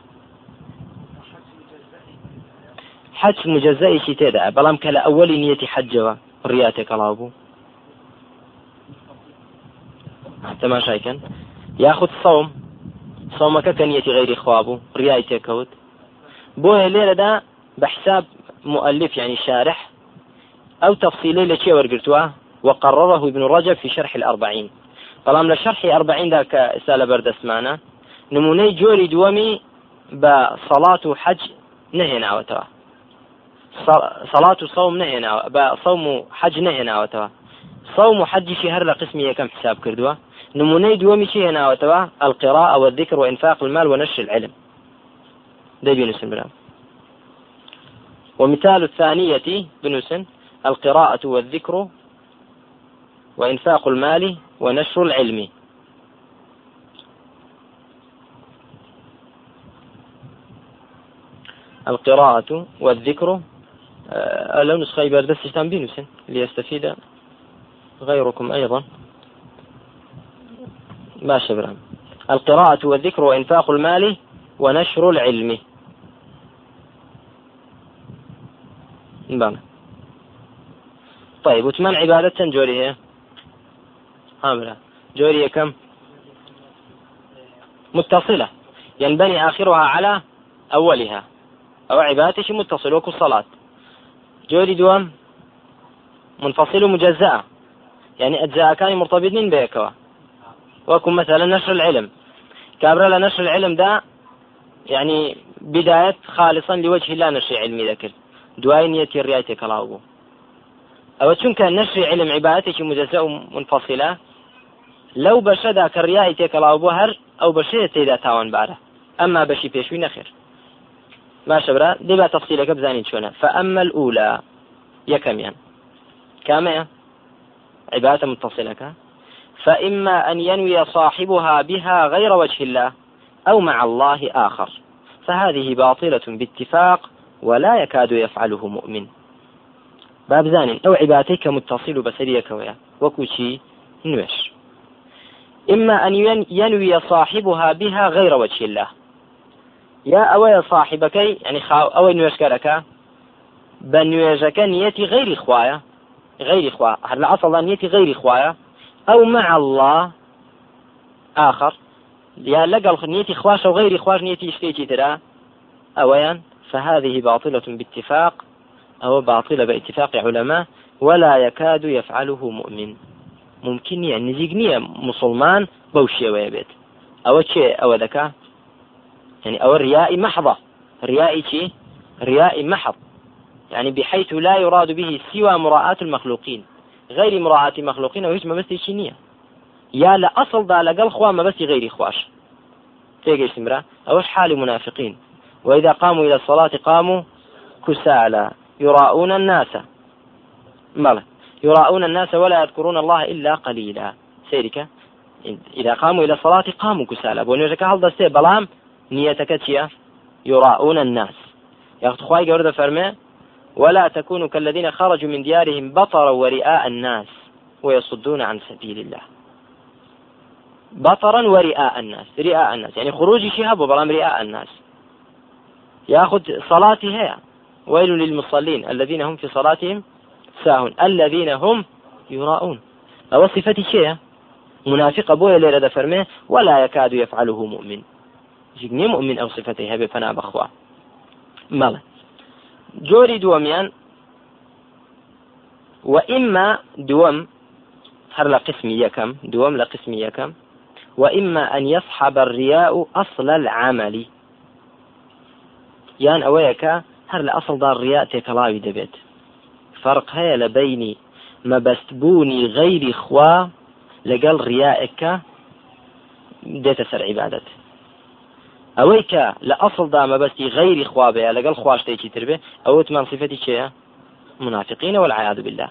حج 3.13 3.47
مجزأة 3.47 3.97
شي 3.97 4.13
تدع 4.15 4.49
بلام 4.49 4.77
كلا 4.77 4.99
أول 4.99 5.31
نيتي 5.31 5.67
حجوا 5.67 6.15
رياتك 6.45 6.91
الله 6.91 7.31
تماشا 10.61 10.97
كان 10.97 11.19
ياخذ 11.79 12.09
صوم 12.23 12.63
سەومەکە 13.39 13.71
کە 13.77 13.85
نیەتی 13.89 14.11
غیری 14.17 14.35
خوابوو 14.35 14.81
ڕای 14.95 15.23
تێکەوت 15.29 15.71
بۆیە 16.61 16.87
لێرەدا 16.93 17.31
بە 17.79 17.87
حساب 17.93 18.23
مؤلف 18.65 19.17
يعني 19.17 19.35
شارح. 19.45 19.89
أو 20.83 20.93
تفصيلي 20.93 21.45
لشي 21.45 21.73
ورقرتوا 21.73 22.23
وقرره 22.63 23.23
ابن 23.27 23.43
رجب 23.43 23.73
في 23.73 23.89
شرح 23.89 24.15
الأربعين. 24.15 24.69
طالما 25.25 25.53
لشرح 25.53 25.85
أربعين 25.85 26.29
ذاك 26.29 26.81
سالة 26.85 27.05
بردسمانة 27.05 27.79
نموني 28.31 28.71
جوري 28.71 29.07
دومي 29.07 29.61
بصلاة 30.13 31.15
حج 31.15 31.41
نهينا 31.93 32.33
وتوا 32.33 32.63
صلاة 34.33 34.57
صوم 34.75 34.97
نهينا 34.97 35.47
بصوم 35.47 36.25
حج 36.31 36.59
نهينا 36.59 37.01
وتوا. 37.01 37.27
صوم 37.95 38.25
حج 38.25 38.53
شهر 38.53 38.83
لقسمي 38.83 39.33
كم 39.33 39.47
حساب 39.47 39.77
كردوا. 39.79 40.13
نمونەی 40.55 40.97
دووەمی 40.97 41.27
چی 41.31 41.39
هێناوەتەوە 41.47 41.99
القراءة 42.21 42.77
والذكر 42.77 43.19
وإنفاق 43.19 43.63
المال 43.63 43.87
ونشر 43.87 44.23
العلم. 44.23 44.51
ده 45.83 45.93
بنسن 45.93 46.29
بلا. 46.29 46.45
ومثال 48.39 48.83
الثانية 48.83 49.65
بنسن 49.83 50.25
القراءة 50.65 51.27
والذكر 51.27 51.87
وإنفاق 53.37 53.87
المال 53.87 54.37
ونشر 54.59 55.01
العلم. 55.01 55.47
القراءة 61.87 62.65
والذكر 62.79 63.39
لو 64.63 64.77
نسخة 64.77 65.07
بردستان 65.07 65.69
بنسن 65.69 66.05
ليستفيد 66.29 66.95
غيركم 68.01 68.51
أيضا. 68.51 68.83
ما 71.21 71.39
شبرا 71.39 71.77
القراءة 72.29 72.87
والذكر 72.87 73.23
وإنفاق 73.23 73.69
المال 73.71 74.17
ونشر 74.59 75.09
العلم. 75.09 75.57
بله 79.29 79.59
طيب 81.43 81.65
وثمان 81.65 81.95
عبادة 81.95 82.45
جوري 82.45 82.83
هي؟ 82.83 82.95
هاملة 84.43 84.77
جوري 85.15 85.49
كم؟ 85.49 85.73
متصلة. 87.93 88.49
ينبني 88.99 89.47
آخرها 89.49 89.75
على 89.75 90.21
أولها. 90.73 91.23
أو 91.91 91.99
عبادتش 91.99 92.51
متصل 92.51 92.93
وكو 92.93 93.11
الصلاة 93.11 93.45
جوري 94.53 94.73
دوام 94.73 95.11
منفصل 96.43 96.83
مجزأة 96.93 97.43
يعني 98.19 98.43
أجزاء 98.43 98.73
كان 98.73 98.95
مرتبطين 98.95 99.49
بيكوا 99.49 99.89
وكم 100.87 101.15
مثلا 101.15 101.45
نشر 101.45 101.71
العلم. 101.71 102.09
كابرا 102.81 103.09
لنشر 103.09 103.43
العلم 103.43 103.75
ده 103.75 104.01
يعني 104.85 105.37
بداية 105.61 106.15
خالصا 106.35 106.75
لوجه 106.75 107.13
الله 107.13 107.29
نشر 107.29 107.57
علمي 107.57 107.83
ذكر 107.89 108.11
دواي 108.57 108.87
نيتي 108.87 109.19
الرياية 109.21 109.55
كلاوبو. 109.61 109.99
أو 111.21 111.35
كان 111.35 111.75
نشر 111.75 112.05
علم 112.05 112.31
عبادتك 112.31 112.81
مجزاء 112.81 113.27
منفصلة 113.55 114.17
لەو 115.15 115.41
بەشەدا 115.47 115.85
کە 115.93 116.01
ڕیایی 116.07 116.37
تێکەڵاو 116.39 116.81
بۆ 116.83 116.89
هەر 116.99 117.11
ئەو 117.41 117.51
بەشەیە 117.57 117.87
تێدا 117.93 118.17
تاوانبارە 118.25 118.75
ئەمما 119.19 119.43
بەشی 119.49 119.69
باشە 121.49 121.71
برا 121.75 121.89
دێ 122.07 122.15
با 122.21 122.27
تەفسیلەکە 122.27 122.73
بزانین 122.77 123.03
چۆنە 123.03 123.29
فأما 123.41 123.81
الأولى 123.81 124.39
یەکەمیان 125.07 125.55
كامية 126.45 126.87
عبادة 127.93 128.27
متصلة 128.27 128.93
فإما 129.63 130.31
أن 130.31 130.39
ينوي 130.39 130.85
صاحبها 130.85 131.61
بها 131.61 132.07
غير 132.07 132.33
وجه 132.33 132.63
الله 132.63 132.91
أو 133.47 133.59
مع 133.59 133.83
الله 133.83 134.31
آخر. 134.35 134.69
فهذه 135.25 135.75
باطلة 135.75 136.21
باتفاق 136.27 137.09
ولا 137.43 137.83
يكاد 137.83 138.11
يفعله 138.11 138.67
مؤمن. 138.67 139.07
باب 140.29 140.47
زانين 140.47 140.79
أو 140.85 140.93
عبادتك 140.93 141.47
متصل 141.47 142.01
بسريك 142.01 142.51
ويا 142.51 142.75
وكوشي 143.01 143.59
نوش. 144.05 144.51
إما 145.69 146.07
أن 146.07 146.15
ينوي 146.51 146.99
صاحبها 146.99 147.73
بها 147.73 148.07
غير 148.07 148.33
وجه 148.33 148.65
الله 148.65 148.87
يا 150.05 150.23
أوي 150.23 150.61
صاحبك 150.61 151.15
يعني 151.15 151.59
خاو 151.59 151.87
أو 151.87 152.09
نوش 152.09 152.37
كرك 152.37 152.83
بنويجك 153.81 154.59
نيتي 154.59 155.05
غير 155.05 155.35
خوايا 155.35 155.81
غير 156.41 156.71
خوا 156.71 156.95
هل 157.03 157.17
الأصل 157.17 157.65
نيتي 157.65 157.87
غير 157.87 158.13
خوايا 158.13 158.55
أو 159.09 159.23
مع 159.23 159.57
الله 159.57 160.11
آخر. 161.37 161.73
يا 162.37 162.65
لقى 162.65 162.97
نيتي 163.07 163.33
خواش 163.33 163.65
أو 163.65 163.77
غير 163.77 163.97
خواش 163.97 164.21
نيتي 164.21 164.49
اشتيتي 164.49 164.85
ترى؟ 164.85 165.19
أويان 165.97 166.41
فهذه 166.71 167.21
باطلة 167.21 167.61
باتفاق. 167.67 168.45
أو 169.03 169.21
باطلة 169.21 169.65
باتفاق 169.65 170.15
علماء. 170.15 170.65
ولا 171.01 171.37
يكاد 171.37 171.83
يفعله 171.83 172.49
مؤمن. 172.49 172.95
ممكن 173.63 174.03
يعني 174.03 174.31
نزيق 174.31 174.77
مسلمان 174.79 175.67
بوشي 175.93 176.29
ويبيت. 176.29 176.67
أو 177.27 177.41
شيء 177.41 177.83
أو 177.83 177.93
ذكاء. 177.93 178.31
يعني 179.45 179.63
أو 179.63 179.75
الرياء 179.75 180.17
محضة. 180.17 180.55
رياء 181.03 181.41
شيء 181.41 181.71
رياء 182.21 182.63
محض. 182.63 182.95
يعني 183.71 183.91
بحيث 183.91 184.33
لا 184.33 184.57
يراد 184.57 184.91
به 184.91 185.19
سوى 185.33 185.57
مراعاة 185.57 185.97
المخلوقين. 186.01 186.65
غير 187.11 187.39
مراعاة 187.39 187.73
المخلوقين 187.77 188.25
وهيش 188.25 188.45
ما 188.45 188.55
بس 188.55 188.73
شنية 188.73 189.15
يا 189.93 190.17
لا 190.17 190.31
أصل 190.37 190.67
دا 190.67 190.83
لقل 190.83 191.09
خوا 191.09 191.31
ما 191.31 191.43
بس 191.43 191.61
غير 191.61 191.89
خواش 191.89 192.27
تيجي 193.25 193.47
سمرة؟ 193.47 193.83
أوش 194.09 194.27
حال 194.27 194.57
منافقين 194.57 195.17
وإذا 195.63 195.91
قاموا 195.91 196.23
إلى 196.23 196.35
الصلاة 196.35 196.71
قاموا 196.85 197.21
كسالى. 197.87 198.51
يراءون 198.79 199.31
الناس. 199.31 199.67
مالا 200.95 201.23
يراءون 201.63 202.03
الناس 202.03 202.33
ولا 202.33 202.61
يذكرون 202.63 202.97
الله 202.97 203.23
إلا 203.23 203.55
قليلا. 203.55 204.13
سيرك 204.49 204.87
إذا 205.77 205.93
قاموا 205.93 206.23
إلى 206.23 206.33
الصلاة 206.33 206.65
قاموا 206.79 207.05
كسالى. 207.05 207.45
بونيجك 207.45 207.83
هل 207.83 207.99
دستي 207.99 208.29
بلام؟ 208.29 208.67
نيتك 209.11 209.61
يراءون 210.45 210.97
الناس. 210.97 211.35
يا 212.01 212.09
أخت 212.09 212.21
خواي 212.21 212.51
قورد 212.51 212.69
فرمي 212.69 213.13
ولا 213.75 214.07
تكونوا 214.07 214.47
كالذين 214.47 214.91
خرجوا 214.91 215.29
من 215.29 215.43
ديارهم 215.43 215.93
بطرا 215.93 216.29
ورئاء 216.29 216.87
الناس 216.87 217.27
ويصدون 217.83 218.41
عن 218.41 218.59
سبيل 218.59 218.99
الله. 218.99 219.21
بطرا 220.91 221.47
ورئاء 221.47 221.99
الناس 221.99 222.25
رئاء 222.39 222.73
الناس 222.73 222.97
يعني 222.97 223.11
خروج 223.11 223.47
شهاب 223.57 223.79
وبرام 223.79 224.11
رئاء 224.11 224.41
الناس. 224.41 224.67
ياخذ 226.09 226.41
صلاتي 226.69 227.13
هي 227.13 227.35
ويل 227.87 228.09
للمصلين 228.09 228.89
الذين 228.89 229.21
هم 229.21 229.35
في 229.35 229.47
صلاتهم 229.47 230.03
ساهون 230.63 230.93
الذين 231.01 231.49
هم 231.49 231.85
يراءون 232.29 232.79
أو 233.33 233.47
صفتي 233.47 233.83
شيء 233.83 234.15
منافق 234.87 235.31
أبويا 235.31 235.57
ليلة 235.57 235.87
فرمه 235.87 236.25
ولا 236.49 236.83
يكاد 236.83 237.13
يفعله 237.13 237.65
مؤمن. 237.65 238.01
جني 238.81 239.07
مؤمن 239.07 239.39
أو 239.39 239.49
صفته 239.49 239.93
هبه 239.93 240.05
فنا 240.05 240.31
بخوا 240.31 240.65
مالا 241.71 241.99
جۆری 243.01 243.39
دووەمیان 243.39 243.91
وإما 246.05 246.79
دوم 246.97 247.47
قسمی 248.37 248.97
یەکەم 249.07 249.29
دووەم 249.51 249.77
لە 249.81 249.85
قسمی 249.93 250.27
یەکەم 250.27 250.51
وإما 251.17 251.77
أن 251.77 251.87
يصحب 251.87 252.37
الرياء 252.37 253.07
أصل 253.15 253.49
العمل. 253.49 254.25
یان 256.19 256.41
ئەوەیە 256.43 256.73
کە 256.81 256.93
هەر 257.31 257.41
لە 257.47 257.51
ئەسڵدا 257.55 257.91
ڕیا 258.01 258.21
تێکەڵاوی 258.31 258.83
دەبێت 258.87 259.13
فەرق 260.01 260.27
هەیە 260.37 260.55
لە 260.63 260.67
بینی 260.77 261.17
مەبەستبوونی 261.65 262.67
غەیری 262.77 263.13
خوا 263.13 263.53
لەگەڵ 264.29 264.57
ڕیاەکە 264.69 265.33
دێتە 266.83 267.05
سەر 267.11 267.21
عیبادەت 267.29 267.67
ئەوەی 268.97 269.23
کە 269.31 269.45
لە 269.69 269.75
ئەسڵدا 269.81 270.21
مەبەستی 270.31 270.71
غەیری 270.77 271.09
خوابەیە 271.11 271.55
لەگەڵ 271.57 271.75
خواشتێکی 271.81 272.29
تر 272.33 272.43
بێ 272.47 272.55
ئەوتمان 272.85 273.25
صفەتی 273.31 273.59
چێە 273.65 273.85
منافقين 274.59 275.15
والعياذ 275.17 275.61
بالله. 275.61 275.89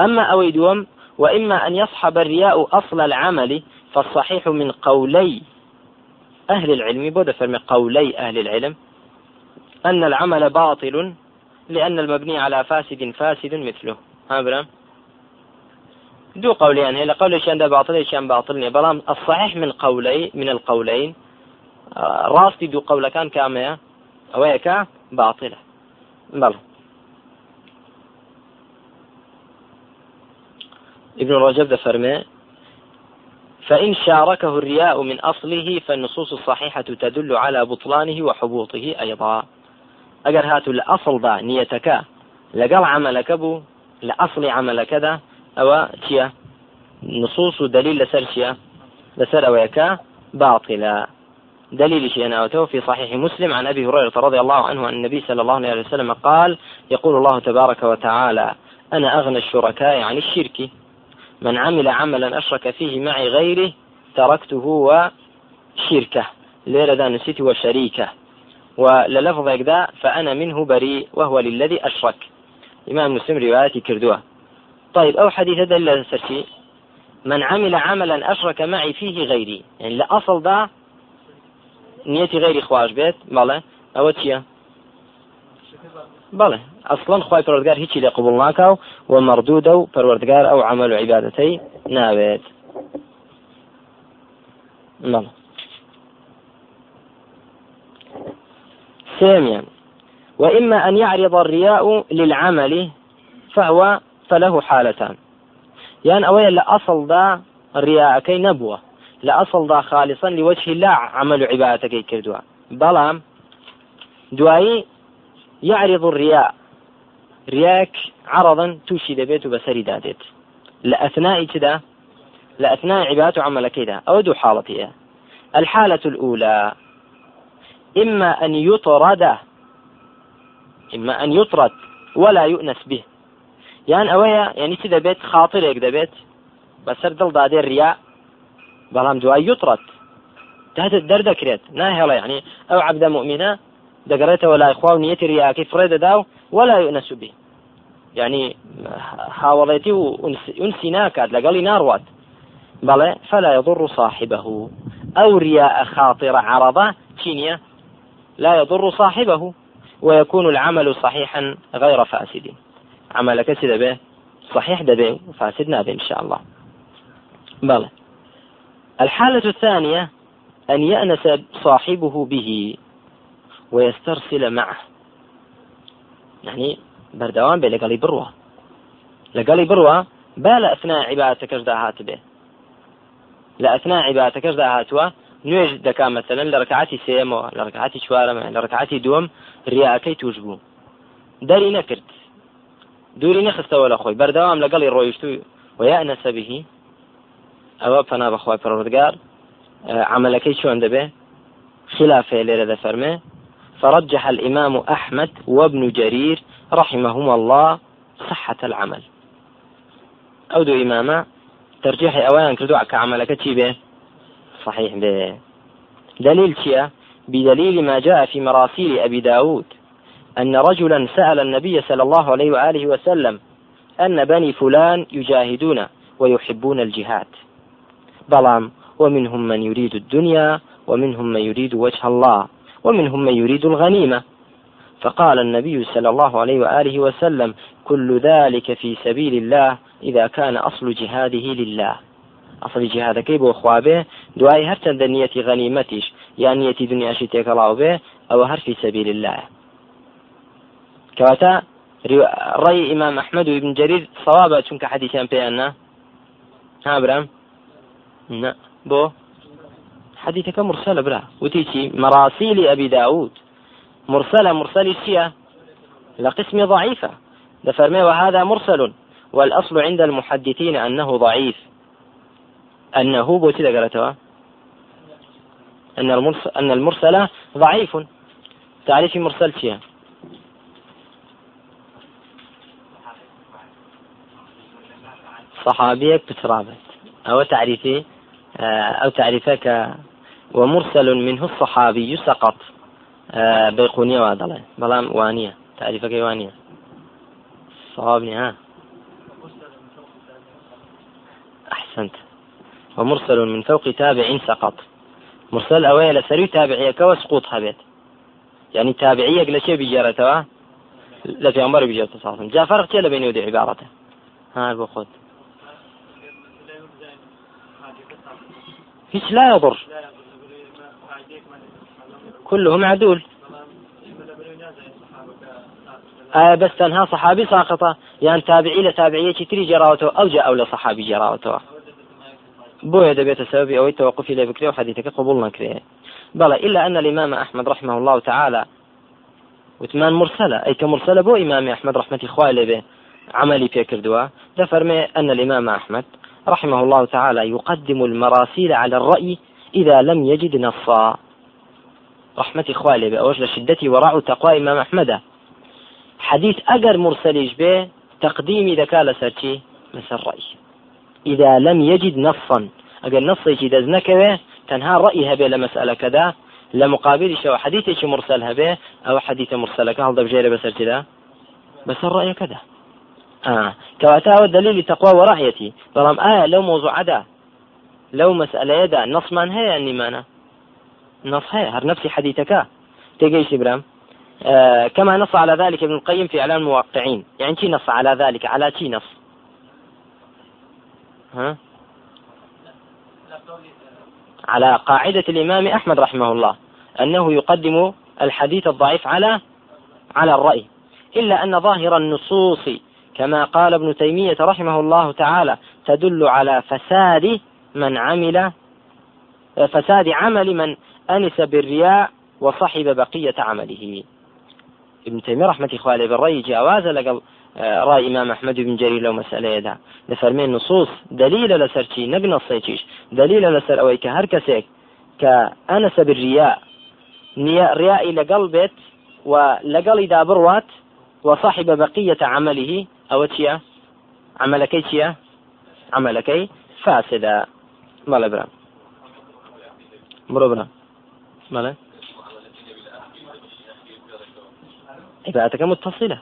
أما 0.00 0.22
أو 0.22 0.50
دوم 0.50 0.86
وإما 1.18 1.66
أن 1.66 1.76
يصحب 1.76 2.18
الرياء 2.18 2.68
أصل 2.72 3.00
العمل 3.00 3.62
فالصحيح 3.94 4.48
من 4.48 4.70
قولي 4.70 5.42
أهل 6.50 6.70
العلم. 6.70 7.10
بود 7.10 7.30
فرمي 7.30 7.58
قولي 7.68 8.18
أهل 8.18 8.38
العلم. 8.38 8.74
أن 9.86 10.04
العمل 10.04 10.50
باطل 10.50 11.12
لأن 11.68 11.98
المبني 11.98 12.38
على 12.38 12.64
فاسد 12.64 13.10
فاسد 13.18 13.54
مثله. 13.54 13.96
ها 14.30 14.66
دو 16.36 16.52
قولين 16.52 16.96
هي 16.96 17.04
لقول 17.04 17.42
شان 17.42 17.68
باطل 17.68 18.06
شان 18.06 18.28
باطل 18.28 18.70
بلام 18.70 19.02
الصحيح 19.08 19.56
من 19.56 19.72
قولي 19.72 20.30
من 20.34 20.48
القولين 20.48 21.14
ڕاستی 22.34 22.66
دوو 22.72 22.86
قەولەکان 22.88 23.28
کامەیە 23.36 23.72
ئەوەیە 24.32 24.58
کە 24.64 24.76
باطلە 25.18 25.58
بەڵ 26.40 26.54
ابن 31.22 31.34
رجب 31.34 31.68
دفرمي 31.68 32.24
فإن 33.68 33.94
شاركه 33.94 34.48
الرياء 34.48 35.02
من 35.02 35.20
أصله 35.20 35.80
فالنصوص 35.86 36.32
الصحيحة 36.32 36.82
تدل 36.82 37.36
على 37.36 37.64
بطلانه 37.64 38.24
وحبوطه 38.24 38.94
أيضا. 39.00 39.42
أجر 40.26 40.46
هاتوا 40.46 40.72
لأصل 40.72 41.20
ذا 41.20 41.36
نيتك 41.36 42.00
لقل 42.54 42.84
عملك 42.84 43.32
بو 43.32 43.60
لأصل 44.02 44.44
عمل 44.44 44.84
كذا 44.84 45.20
أو 45.58 45.86
تيا 46.08 46.32
نصوص 47.02 47.62
دليل 47.62 48.02
لسر 48.02 48.56
لسر 49.16 49.46
أويكا 49.46 49.98
باطلا 50.34 51.06
دليل 51.72 52.10
شيء 52.10 52.38
أوته 52.38 52.66
في 52.66 52.80
صحيح 52.80 53.12
مسلم 53.12 53.54
عن 53.54 53.66
أبي 53.66 53.86
هريرة 53.86 54.12
رضي 54.16 54.40
الله 54.40 54.54
عنه 54.54 54.88
أن 54.88 54.94
النبي 54.94 55.24
صلى 55.28 55.42
الله 55.42 55.54
عليه 55.54 55.80
وسلم 55.80 56.12
قال 56.12 56.58
يقول 56.90 57.16
الله 57.16 57.38
تبارك 57.38 57.82
وتعالى 57.82 58.54
أنا 58.92 59.18
أغنى 59.18 59.38
الشركاء 59.38 60.00
عن 60.00 60.18
الشرك. 60.18 60.70
من 61.42 61.56
عمل 61.56 61.88
عملا 61.88 62.38
أشرك 62.38 62.70
فيه 62.70 63.00
معي 63.00 63.28
غيره 63.28 63.72
تركته 64.16 64.66
وشركه 64.66 66.26
ليلة 66.66 66.92
ذا 66.92 67.08
نسيت 67.08 67.40
وشريكه. 67.40 68.08
وللفظ 68.76 69.48
ذا 69.48 69.88
فأنا 70.00 70.34
منه 70.34 70.64
بريء 70.64 71.08
وهو 71.14 71.40
للذي 71.40 71.86
أشرك. 71.86 72.16
إمام 72.90 73.14
مسلم 73.14 73.38
رواياتي 73.38 73.80
كردوها 73.80 74.22
طيب 74.94 75.16
أو 75.16 75.30
حديث 75.30 75.68
دل 75.68 76.04
من 77.24 77.42
عمل 77.42 77.74
عملا 77.74 78.32
أشرك 78.32 78.62
معي 78.62 78.92
فيه 78.92 79.24
غيري. 79.24 79.62
يعني 79.80 79.96
لأصل 79.96 80.42
ذا 80.42 80.68
نیەتی 82.06 82.38
غیری 82.44 82.62
خواش 82.68 82.90
بێت 82.98 83.16
بەڵێ 83.36 83.58
ئەوە 83.96 84.12
چییە 84.18 84.38
بەڵێ 86.38 86.58
ئەسڵەن 86.90 87.22
خی 87.26 87.42
پەروەردگار 87.46 87.78
هیچی 87.82 88.00
لێ 88.04 88.10
قوبڵ 88.16 88.34
ناکە 88.42 88.66
و 88.70 88.78
وە 89.12 89.20
مردوودە 89.28 89.72
و 89.76 89.88
پەروەردگار 89.94 90.44
ئەو 90.50 90.60
عمل 90.68 90.90
و 90.92 90.98
عیباەتەی 91.00 91.52
ناوێت 91.96 92.44
ثانيا 99.20 99.62
وإما 100.38 100.88
أن 100.88 100.96
يعرض 100.96 101.34
الرياء 101.34 102.04
للعمل 102.10 102.88
فهو 103.54 104.00
فله 104.28 104.60
حالتان. 104.60 105.16
يعني 106.04 106.26
أولا 106.26 106.50
لأصل 106.50 107.06
ذا 107.06 107.40
الرياء 107.76 108.18
كي 108.18 108.38
نبوة. 108.38 108.78
لە 109.22 109.32
ئەسڵدا 109.38 109.80
خالصن 109.80 110.32
لوجه 110.32 110.72
لا 110.72 110.94
عمل 111.18 111.42
عبادەکەی 111.52 112.04
کردووە 112.10 112.40
بەڵام 112.80 113.16
دوایی 114.32 114.84
يعرض 115.62 116.04
الرياء. 116.04 116.54
رياك 117.48 117.96
عرضا 118.26 118.78
توشي 118.86 119.14
بەسەری 119.14 119.84
دادێت 119.86 120.22
لە 120.84 120.96
ئەثناء 121.02 121.44
كده 121.44 121.80
لأثناء 122.58 123.06
عبادة 123.06 123.42
عمل 123.42 123.68
كده. 123.68 124.02
أو 124.08 124.20
دو 124.20 124.34
حالتها 124.34 124.90
الحالة 125.56 126.00
الأولى 126.06 126.72
إما 127.96 128.44
أن 128.44 128.54
يطرد 128.54 129.36
إما 130.94 131.24
أن 131.24 131.32
يطرد 131.32 131.70
ولا 132.16 132.42
يؤنس 132.42 132.76
به. 132.86 133.02
يعني 133.88 134.12
أويا 134.14 134.52
يعني 134.56 134.76
سيدا 134.82 134.98
بيت 134.98 135.22
خاطر 135.22 135.72
بيت 135.72 136.10
بسر 136.86 137.12
دل 137.12 137.32
دادي 137.32 137.60
الرياء 137.60 137.98
بەڵام 138.94 139.16
دوای 139.22 139.46
یوتڕەت 139.48 139.84
دەردەکرێت 141.10 141.62
ناهێڵە 141.80 142.14
یعنی 142.20 142.38
ئەو 142.70 142.80
عبدە 142.88 143.08
مؤمنە 143.16 143.50
دەگەڕێتەوە 144.10 144.56
لای 144.62 144.74
خوا 144.78 144.90
و 144.94 145.02
نیەتی 145.04 145.26
ریاکەی 145.32 145.68
فڕێ 145.70 145.86
دەدا 145.94 146.12
و 146.18 146.26
ولا 146.56 146.76
نەسوبی 146.98 147.30
یعنی 148.14 148.56
هاوڵێتی 149.40 149.88
و 149.88 150.16
ئونسی 150.58 150.90
ناکات 150.90 151.30
لەگەڵی 151.30 151.64
ناڕوات. 151.68 152.02
بەڵێ 152.86 153.10
فلا 153.30 153.54
يضر 153.54 153.86
صاحبه. 153.86 154.70
أو 155.16 155.38
رياء 155.38 155.84
خاطر 155.84 156.36
عرضة 156.36 156.94
تشينيا 157.18 157.60
لا 158.38 158.54
يضر 158.54 158.90
صاحبه. 158.90 159.54
ويكون 160.02 160.46
العمل 160.46 160.94
صحيحا 160.94 161.56
غير 161.74 162.04
فاسد. 162.04 162.50
عملك 163.14 163.60
سيدا 163.60 163.76
به 163.76 163.96
صحيح 164.54 164.82
دبي 164.82 165.20
فاسد 165.38 165.68
نابي 165.68 165.92
إن 165.92 166.00
شاء 166.00 166.22
الله. 166.22 166.40
بلى 167.62 167.88
الحالة 169.02 169.48
الثانية 169.48 170.10
أن 170.70 170.82
يأنس 170.82 171.28
صاحبه 171.64 172.24
به 172.24 172.76
ويسترسل 173.72 174.50
معه. 174.50 174.76
يعني 176.44 176.78
بردوان 177.14 177.60
بي 177.60 177.68
لقالي 177.68 177.96
بروة. 177.96 178.28
لقالي 179.34 179.64
بروة 179.64 180.06
بالا 180.36 180.72
أثناء 180.72 181.10
عبادتك 181.10 181.54
دا 181.54 181.74
هات 181.74 182.02
به 182.02 182.18
لا 183.58 183.76
أثناء 183.76 184.02
عبادتك 184.02 184.46
هاتوا 184.46 185.10
نوێژ 185.44 185.70
دەکا 185.86 186.06
مەسەن 186.16 186.48
لە 186.52 186.58
ڕکعاتی 186.62 186.98
سێمەوە 187.06 187.46
لە 187.56 187.62
ڕکعاتی 187.68 188.00
چوارەمە 188.06 188.42
لە 188.54 188.60
ڕکعاتی 188.64 189.02
دووەم 189.04 189.26
ریاکەی 189.72 190.14
توش 190.20 190.36
بوو 190.44 190.58
دەری 191.50 191.70
نەکرد 191.78 192.08
دووری 193.20 193.46
نەخستەوە 193.48 193.86
لە 193.92 193.96
خۆی 194.02 194.18
بەردەوام 194.20 194.58
لەگەڵی 194.64 194.94
ئەوە 197.82 198.00
پنا 198.10 198.30
بەخوای 198.30 198.58
پەروەردگار 198.62 199.14
عملەکەی 200.14 200.54
چۆن 200.60 200.78
دەبێ؟ 200.84 201.04
خلافه 201.96 202.42
ليرة 202.42 202.64
دفرمه 202.64 203.20
فرجح 203.80 204.26
الإمام 204.26 204.76
أحمد 204.76 205.30
وابن 205.46 205.82
جرير 205.98 206.38
رحمهما 206.72 207.34
الله 207.34 207.78
صحة 208.30 208.60
العمل. 208.62 209.02
أو 210.54 210.62
دو 210.62 210.74
إماما 210.82 211.26
ترجيح 211.82 212.16
أوان 212.16 212.56
كردو 212.56 212.78
كعملك 212.78 213.48
به 213.48 213.76
صحيح 214.64 214.94
به 214.94 215.36
دليل 216.20 216.56
شيء 216.64 216.88
بدليل 217.28 217.84
ما 217.84 217.98
جاء 217.98 218.26
في 218.26 218.40
مراسيل 218.40 218.98
أبي 218.98 219.20
داود 219.20 219.64
أن 220.38 220.56
رجلا 220.56 221.08
سأل 221.16 221.40
النبي 221.40 221.80
صلى 221.80 222.02
الله 222.02 222.30
عليه 222.30 222.50
وآله 222.50 222.86
وسلم 222.86 223.40
أن 224.00 224.24
بني 224.24 224.52
فلان 224.52 225.06
يجاهدون 225.12 225.86
ويحبون 226.18 226.80
الجهاد. 226.80 227.26
بلام 228.32 228.70
ومنهم 228.98 229.48
من 229.48 229.62
يريد 229.62 229.94
الدنيا 229.94 230.60
ومنهم 230.86 231.26
من 231.34 231.40
يريد 231.40 231.74
وجه 231.74 232.02
الله 232.06 232.40
ومنهم 232.84 233.20
من 233.24 233.34
يريد 233.42 233.64
الغنيمة. 233.66 234.22
فقال 235.02 235.38
النبي 235.38 235.84
صلى 235.84 236.08
الله 236.08 236.40
عليه 236.40 236.58
وآله 236.60 236.98
وسلم 236.98 237.54
كل 237.84 238.08
ذلك 238.18 238.72
في 238.72 238.96
سبيل 239.04 239.34
الله 239.42 239.78
إذا 240.02 240.26
كان 240.26 240.56
أصل 240.56 240.94
جهاده 240.94 241.46
لله. 241.60 241.94
ئەسڵی 242.62 242.88
جیهادەکەی 242.94 243.38
بۆ 243.42 243.50
خوابێ 243.60 243.98
دوای 244.38 244.68
هەر 244.70 244.78
چەندە 244.84 245.06
نیەتی 245.14 245.44
غەنیمەتیش 245.48 246.06
یان 246.44 246.56
نیەتی 246.62 246.90
دنیاشی 246.92 247.30
تێکەڵاو 247.32 247.78
بێ 247.80 247.92
ئەوە 248.30 248.44
هەرفی 248.50 248.78
سەبیل 248.82 249.08
الله. 249.14 249.38
کەواتە 251.16 251.52
ڕێی 252.64 252.88
ئیمام 252.90 253.14
ئەحمد 253.20 253.46
و 253.48 253.56
ابن 253.58 253.70
جرير 253.78 254.02
صوابە 254.24 254.58
چونکە 254.66 254.86
حەدیثیان 254.92 255.26
پێیان 255.32 255.54
ها 256.86 256.96
نا 258.30 258.54
بۆ 258.86 259.10
حديثك 260.16 260.58
مرسلة 260.58 261.00
بلا 261.00 261.22
وتيتي 261.40 261.90
مراسيل 261.94 262.66
أبي 262.66 262.88
داود. 262.88 263.30
مرسلة 264.08 264.52
مرسل 264.52 264.94
شيء 265.04 265.30
لقسم 266.18 266.64
ضعيفة. 266.64 267.10
دفرمي 267.64 268.02
وهذا 268.02 268.44
مرسل. 268.44 268.92
والأصل 269.32 269.78
عند 269.78 270.00
المحدثين 270.00 270.76
أنه 270.76 271.16
ضعيف. 271.16 271.56
أنه 272.96 273.38
بوتي 273.38 273.76
قالتها. 273.76 274.16
أن 275.98 276.10
المرسل 276.10 276.50
أن 276.56 276.70
المرسلة 276.70 277.28
ضعيف. 277.58 277.96
تعريف 278.86 279.16
مرسل 279.16 279.52
فيها 279.52 279.80
صحابيك 285.66 286.32
بترابت 286.32 286.91
أو 287.26 287.42
تعريفي 287.42 288.04
أو 289.04 289.10
تعريفك. 289.10 289.94
ومرسل 290.54 291.14
منه 291.14 291.44
الصحابي 291.44 292.16
سقط. 292.16 292.54
بيقونية 293.68 294.20
وعدلة 294.20 294.60
بلام 294.78 295.16
وانية. 295.16 295.54
تعريفك 295.78 296.12
وانية. 296.12 296.50
صوابني 297.96 298.34
ها. 298.34 298.54
أحسنت. 301.72 302.14
ومرسل 302.96 303.38
من 303.46 303.62
فوق 303.62 303.82
تابع 303.82 304.38
سقط. 304.46 304.74
مرسل 305.52 305.84
أوي 305.84 306.12
لسري 306.12 306.46
تابعية 306.46 306.94
وسقوط 307.00 307.42
هبت 307.48 307.76
يعني 308.74 308.92
تابعية 308.92 309.58
لشيء 309.58 309.76
بجارتها 309.76 310.46
لا 311.24 311.50
في 311.50 311.62
عمر 311.62 311.84
بجارته 311.86 312.18
صلى 312.18 312.34
الله 312.34 312.46
جاء 312.46 312.64
فرق 312.64 312.88
كلا 312.88 313.08
بين 313.08 313.22
يودي 313.22 313.42
عبارته. 313.42 313.86
ها 314.56 314.74
بخذ 314.74 315.06
هيش 319.12 319.32
لا 319.32 319.54
يضر. 319.54 319.78
كلهم 322.44 322.84
عدول. 322.84 323.22
آه 326.34 326.54
بس 326.54 326.70
تنها 326.78 327.04
صحابي 327.04 327.46
ساقطة. 327.46 327.96
يعني 328.22 328.40
تابعي 328.40 328.82
لتابعية 328.82 329.32
تري 329.32 329.64
جراوته 329.64 330.08
أو 330.08 330.28
جاء 330.28 330.46
أو 330.46 330.54
لصحابي 330.54 331.02
جراوته. 331.08 331.58
بۆیە 332.82 333.14
دەبێتە 333.14 333.52
سببی 333.52 333.78
ئەوەی 333.78 333.94
توقفی 333.98 334.34
لێ 334.34 334.44
بکرێ 334.50 334.62
و 334.62 334.72
حديثك 334.72 335.08
قبول 335.08 335.44
نكريه 335.46 335.80
بلى 336.34 336.56
إلا 336.56 336.86
أن 336.86 336.96
الإمام 336.96 337.34
أحمد 337.34 337.68
رحمه 337.68 337.98
الله 337.98 338.18
تعالى 338.18 338.64
وثمان 339.80 340.12
مرسلة. 340.12 340.56
أي 340.56 340.74
كمرسلة 340.74 341.20
بو 341.20 341.36
إمام 341.36 341.68
أحمد 341.68 341.96
رحمة 341.96 342.20
إخوائي 342.24 342.66
به 342.66 342.82
عملي 343.34 343.68
في 343.68 343.84
كردوا 343.84 344.26
دفرمي 344.58 345.04
أن 345.04 345.30
الإمام 345.30 345.68
أحمد 345.68 346.04
رحمه 346.48 346.82
الله 346.82 347.04
تعالى 347.04 347.50
يقدم 347.50 348.04
المراسيل 348.04 348.72
على 348.72 348.96
الرأي 348.96 349.38
إذا 349.74 350.02
لم 350.02 350.24
يجد 350.24 350.56
نصا. 350.56 351.16
رحمة 352.38 352.64
إخوائي 352.70 353.10
به 353.10 353.18
أوجل 353.18 353.48
شدتي 353.48 353.88
ورع 353.88 354.20
تقوى 354.20 354.56
إمام 354.56 354.78
أحمد. 354.78 355.20
حديث 356.18 356.56
أجر 356.68 356.96
مرسليش 356.96 357.54
به 357.54 357.88
تقديمي 358.20 358.74
ذكاء 358.74 359.02
لسرتي 359.02 359.60
مثل 359.94 360.12
الرأي. 360.12 360.42
إذا 361.26 361.58
لم 361.58 361.80
يجد 361.80 362.18
نصا 362.18 362.68
أقل 363.04 363.26
نصي 363.26 363.68
دەست 363.68 363.88
نەکەوێ 363.94 364.38
تەنها 364.68 364.94
ڕئی 365.04 365.24
هەبێ 365.30 365.46
لە 365.52 365.58
مەسئلەکەدا 365.64 366.26
لە 366.74 366.86
مقابلی 366.94 367.36
شەوە 367.42 367.58
حەدیثێکی 367.64 368.06
مرسل 368.12 368.40
هەبێ 368.48 368.70
ئەوە 369.06 369.20
حەدیثە 369.26 369.56
مرسلەکە 369.62 370.02
هەڵدەبژێرە 370.06 370.48
بەسەرتیدا 370.54 370.98
بەسەر 371.88 372.12
ڕەیەکەدا 372.18 372.58
آه. 373.46 373.74
كواتاوە 374.00 374.46
دليل 374.46 374.82
تقوى 374.82 375.12
ورعيتي 375.20 375.72
بەڵام 375.96 376.18
ئایا 376.18 376.46
لەو 376.46 376.62
مۆزوعدا 376.62 377.22
لەو 378.12 378.32
مەسئلەیەدا 378.40 379.06
نصمان 379.06 379.48
هەیە 379.50 379.76
نیمانە 379.86 380.22
نص 381.24 381.42
هەیە 381.42 381.74
هەر 381.74 381.84
نفسي 381.84 382.08
حديثك. 382.08 382.66
تيجيش 383.18 383.54
برام 383.54 383.82
آه 384.46 384.88
كما 384.88 385.16
نص 385.16 385.34
على 385.34 385.52
ذلك 385.52 385.82
ابن 385.84 385.94
القيم 385.94 386.26
في 386.26 386.40
إعلان 386.40 386.56
الموقعين. 386.56 387.24
يعني 387.40 387.56
شي 387.56 387.68
نص 387.68 387.88
على 387.88 388.10
ذلك؟ 388.10 388.46
على 388.46 388.72
شي 388.78 388.88
نص؟ 388.88 389.08
ها؟ 391.34 391.56
على 394.48 394.76
قاعدة 394.86 395.24
الإمام 395.28 395.66
أحمد 395.66 396.00
رحمه 396.00 396.32
الله. 396.32 396.56
أنه 397.00 397.32
يقدم 397.32 397.92
الحديث 398.22 398.66
الضعيف 398.66 399.06
على 399.06 399.40
على 400.16 400.34
الرأي. 400.34 400.66
إلا 401.16 401.44
أن 401.44 401.60
ظاهر 401.60 401.96
النصوص 401.96 402.68
كما 403.14 403.44
قال 403.44 403.74
ابن 403.74 403.96
تيمية 403.96 404.36
رحمه 404.40 404.80
الله 404.80 405.12
تعالى 405.12 405.56
تدل 405.86 406.28
على 406.28 406.62
فساد 406.62 407.40
من 407.74 407.98
عمل 407.98 408.52
فساد 409.56 410.08
عمل 410.08 410.54
من 410.54 410.76
أنس 411.10 411.40
بالرياء 411.40 412.10
وصحب 412.40 412.96
بقية 412.96 413.34
عمله. 413.38 414.02
ابن 415.06 415.22
تيمية 415.22 415.46
رحمة 415.46 415.70
إخواني 415.74 416.06
بالرأي 416.06 416.42
جاواز 416.42 416.86
لقل 416.86 417.20
ڕای 417.56 418.02
ئیمام 418.04 418.30
ئەحمد 418.30 418.60
بن 418.60 418.76
جەری 418.76 419.00
لەو 419.04 419.12
مەسئلەیەدا 419.20 419.74
دەفەرمێن 420.10 420.50
نصوص 420.56 420.88
دلیلە 421.12 421.56
لەسەر 421.62 421.84
چی 421.94 422.06
نەک 422.06 422.24
نەسەیچیش 422.32 422.80
دلیلە 423.12 423.48
لەسەر 423.56 423.78
ئەوەی 423.78 423.98
کە 424.02 424.08
هەر 424.16 424.26
کەسێک 424.32 424.64
کە 425.20 425.34
ئەنەسە 425.70 426.02
بریا 426.08 426.50
نیە 427.36 427.66
ڕیایی 427.80 428.16
لەگەڵ 428.18 428.42
بێت 428.54 428.76
و 429.26 429.34
لەگەڵی 429.74 430.10
دابڕوات 430.14 430.68
وصاحب 431.24 431.68
بقية 431.82 432.20
عمله. 432.22 432.86
أو 433.12 433.24
تشيا 433.24 433.60
عملكي 434.40 434.82
تشيا 434.82 435.14
عملكي 435.92 436.48
فاسدة. 436.82 437.46
مال 438.06 438.30
برام 438.30 438.46
برو 440.30 440.48
برا. 440.48 440.68
مالا. 441.50 441.74
عبادتك 445.28 445.62
متصلة. 445.62 446.18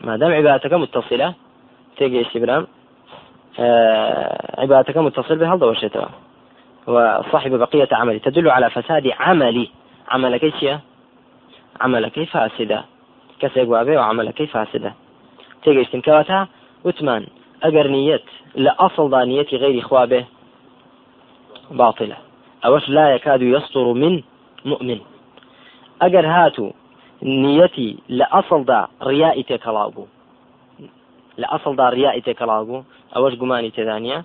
ما, 0.00 0.16
دام 0.16 0.32
عبادتك 0.32 0.72
متصلة 0.72 1.34
تيجي 1.96 2.26
استبرام 2.26 2.66
آه 3.58 4.60
عبادتك 4.60 4.96
متصل 4.96 5.36
بها 5.36 5.54
ضوشتها 5.54 6.10
وصاحب 6.86 7.52
بقية 7.58 7.88
عملي. 7.92 8.18
تدل 8.18 8.50
على 8.50 8.70
فساد 8.70 9.12
عملي. 9.18 9.70
عملك 10.08 10.44
إيش 10.44 10.80
عملك 11.80 12.24
فاسدة. 12.24 12.84
كسيق 13.40 13.68
وابي 13.68 13.96
وعملك 13.96 14.44
فاسدة 14.44 14.94
تيجي 15.62 15.82
استنكواتها 15.82 16.48
وثمان 16.84 17.26
أجر 17.62 17.86
نية 17.86 18.22
لأصل 18.54 19.10
دانية 19.10 19.46
غير 19.52 19.80
خوابه 19.80 20.24
باطلة 21.70 22.16
أوش 22.64 22.88
لا 22.88 23.14
يكاد 23.14 23.42
يصدر 23.42 23.92
من 23.92 24.22
مؤمن. 24.64 25.00
أجر 26.02 26.26
هاتو 26.26 26.70
نيتي 27.22 27.98
لأصل 28.08 28.64
دا 28.64 28.88
رياء 29.02 29.42
تكلاغو 29.42 30.06
لأصل 31.38 31.76
دا 31.76 31.88
رياء 31.88 32.18
تكلاغو 32.18 32.84
أوش 33.16 33.34
قماني 33.34 33.70
تدانية 33.70 34.24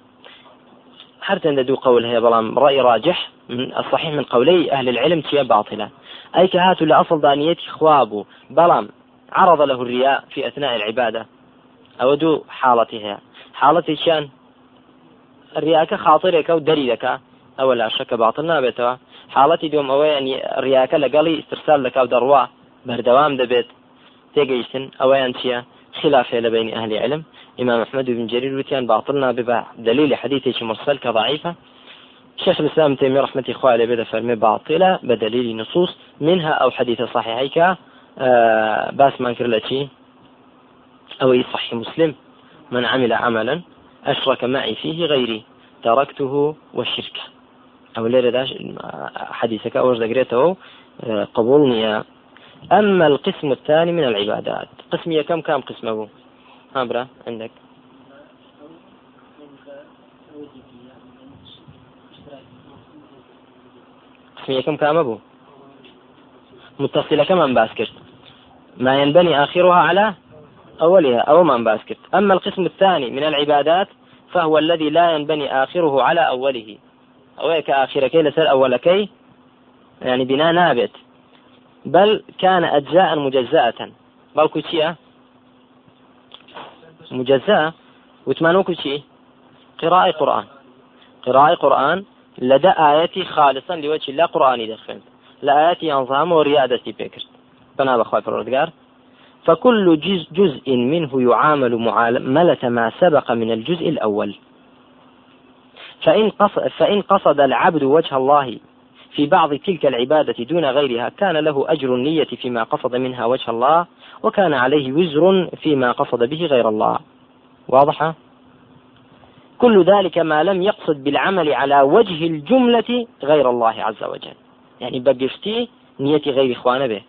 حتى 1.21 1.63
دو 1.63 1.75
قول 1.75 2.05
هي 2.05 2.21
بلام 2.21 2.59
رأي 2.59 2.81
راجح 2.81 3.29
من 3.49 3.77
الصحيح 3.77 4.13
من 4.13 4.23
قولي 4.23 4.71
أهل 4.71 4.89
العلم 4.89 5.21
تي 5.21 5.43
باطلة. 5.43 5.89
أي 6.37 6.47
كهاتو 6.47 6.85
لأصل 6.85 7.21
دانيتي 7.21 7.67
خوابو 7.69 8.25
بلام 8.49 8.89
عرض 9.31 9.61
له 9.61 9.81
الرياء 9.81 10.23
في 10.33 10.47
أثناء 10.47 10.75
العبادة. 10.75 11.25
أو 12.01 12.13
دو 12.13 12.43
حالتها. 12.49 13.19
حالتي 13.53 13.95
شان. 13.95 14.29
الرياء 15.57 15.95
خاطرك 15.95 16.49
أو 16.49 16.59
دليلك. 16.59 17.19
أو 17.59 17.73
لا 17.73 17.89
شك 17.89 18.13
باطل 18.13 18.45
نابێتەوە 18.47 18.93
حاڵەتی 19.35 19.71
دوم 19.73 19.87
ئەوەیە 19.91 20.19
ڕیاکە 20.65 20.97
لەگەڵی 21.03 21.39
استرسال 21.39 21.79
لە 21.87 21.93
کاو 21.95 22.07
دەڕوا 22.13 22.43
بەردەوام 22.87 23.33
دەبێت 23.41 23.67
تێگەیشتن 24.35 24.83
ئەوەیان 25.01 25.31
چییە 25.39 25.59
خلافة 26.01 26.39
لبين 26.39 26.73
أهل 26.73 26.93
علم. 26.93 27.23
إمام 27.59 27.81
أحمد 27.81 28.05
بن 28.05 28.27
جرير 28.27 28.57
وتيان 28.57 28.87
باطلنا 28.87 29.31
ببع 29.31 29.63
دليل 29.77 30.15
حديث 30.15 30.63
مرسل 30.63 30.97
كضعيفة 30.97 31.55
شيخ 32.43 32.61
الإسلام 32.61 32.95
تيمية 32.95 33.21
رحمة 33.21 33.43
إخوة 33.49 33.85
بدا 33.85 34.03
فرمي 34.03 34.35
باطلة 34.35 34.99
بدليل 35.03 35.57
نصوص 35.57 35.97
منها 36.21 36.51
أو 36.51 36.71
حديث 36.71 37.01
صحيحيك. 37.01 37.57
آه 38.19 38.91
باس 38.91 39.21
ما 39.21 39.29
انكر 39.29 39.47
لشي 39.47 39.87
أو 41.21 41.33
يصحي 41.33 41.75
مسلم. 41.75 42.15
من 42.71 42.85
عمل 42.85 43.13
عملا 43.13 43.61
أشرك 44.05 44.43
معي 44.43 44.75
فيه 44.75 45.05
غيري. 45.05 45.43
تركته 45.83 46.55
والشرك. 46.73 47.17
أو 47.97 48.07
ليرة 48.07 48.29
داش 48.29 48.53
حديثك 49.15 49.77
أو 49.77 49.93
ذكرته 49.93 50.57
قبولني. 51.33 52.03
أما 52.71 53.07
القسم 53.07 53.51
الثاني 53.51 53.91
من 53.91 54.03
العبادات. 54.03 54.67
قسمية 54.91 55.21
كم 55.21 55.41
كم 55.41 55.61
قسمه 55.61 56.07
ها 56.75 56.83
برا 56.83 57.07
عندك. 57.27 57.51
قسمية 64.37 64.61
كم 64.61 64.75
كام 64.75 64.97
أبو؟ 64.97 65.17
متصلة 66.81 67.23
كمان 67.23 67.53
باسكت؟ 67.53 67.91
ما 68.77 69.01
ينبني 69.01 69.43
آخرها 69.43 69.75
على 69.75 70.13
أولها 70.81 71.19
أو 71.19 71.43
من 71.43 71.63
باسكت. 71.63 71.97
أما 72.15 72.33
القسم 72.33 72.65
الثاني 72.65 73.09
من 73.09 73.23
العبادات 73.23 73.87
فهو 74.31 74.57
الذي 74.57 74.89
لا 74.89 75.11
ينبني 75.11 75.63
آخره 75.63 76.03
على 76.03 76.27
أوله. 76.27 76.77
أو 77.39 77.61
كآخر 77.61 78.07
كي 78.07 78.21
لسر 78.21 78.49
أول 78.49 78.77
كي؟ 78.77 79.09
يعني 80.01 80.25
بناء 80.25 80.53
نابت. 80.53 80.91
بل 81.85 82.23
كان 82.39 82.63
أجزاء 82.63 83.19
مجزأة. 83.19 83.89
بل 84.35 84.47
كتية 84.47 84.95
مجزأة. 87.11 87.73
وثمانو 88.27 88.63
كتي 88.63 89.03
قراءة 89.81 90.11
قرآن. 90.11 90.45
قراءة 91.23 91.55
قرآن 91.55 92.03
لدى 92.37 92.69
آياتي 92.69 93.25
خالصا 93.25 93.75
لوجه 93.75 94.11
الله 94.11 94.25
قرآني 94.25 94.67
دخلت. 94.67 95.10
لآياتي 95.41 95.93
أنظام 95.93 96.31
وريادتي 96.31 96.91
بكر. 96.91 97.25
بنا 97.79 97.97
بخواه 97.97 98.19
فرودقار 98.19 98.69
فكل 99.45 99.99
جزء, 99.99 100.27
جزء 100.31 100.75
منه 100.75 101.21
يعامل 101.21 101.75
معاملة 101.75 102.69
ما 102.69 102.91
سبق 102.99 103.31
من 103.31 103.51
الجزء 103.51 103.89
الأول. 103.89 104.35
فإن 106.03 106.29
قصد, 106.29 106.67
فإن 106.67 107.01
قصد 107.01 107.39
العبد 107.39 107.83
وجه 107.83 108.17
الله 108.17 108.59
في 109.15 109.25
بعض 109.25 109.53
تلك 109.53 109.85
العبادة 109.85 110.43
دون 110.43 110.65
غيرها 110.65 111.09
كان 111.09 111.37
له 111.37 111.65
أجر 111.67 111.95
النية 111.95 112.23
فيما 112.23 112.63
قصد 112.63 112.95
منها 112.95 113.25
وجه 113.25 113.49
الله 113.51 113.85
وكان 114.23 114.53
عليه 114.53 114.93
وزر 114.93 115.49
فيما 115.61 115.91
قصد 115.91 116.23
به 116.23 116.45
غير 116.45 116.69
الله. 116.69 116.99
واضحة؟ 117.67 118.15
كل 119.57 119.83
ذلك 119.83 120.17
ما 120.17 120.43
لم 120.43 120.61
يقصد 120.61 121.03
بالعمل 121.03 121.53
على 121.53 121.81
وجه 121.81 122.27
الجملة 122.27 123.07
غير 123.23 123.49
الله 123.49 123.75
عز 123.83 124.03
وجل. 124.03 124.40
يعني 124.81 124.99
بقشتي 124.99 125.69
نية 125.99 126.25
غير 126.37 126.51
إخوانه 126.55 126.87
به 126.87 127.01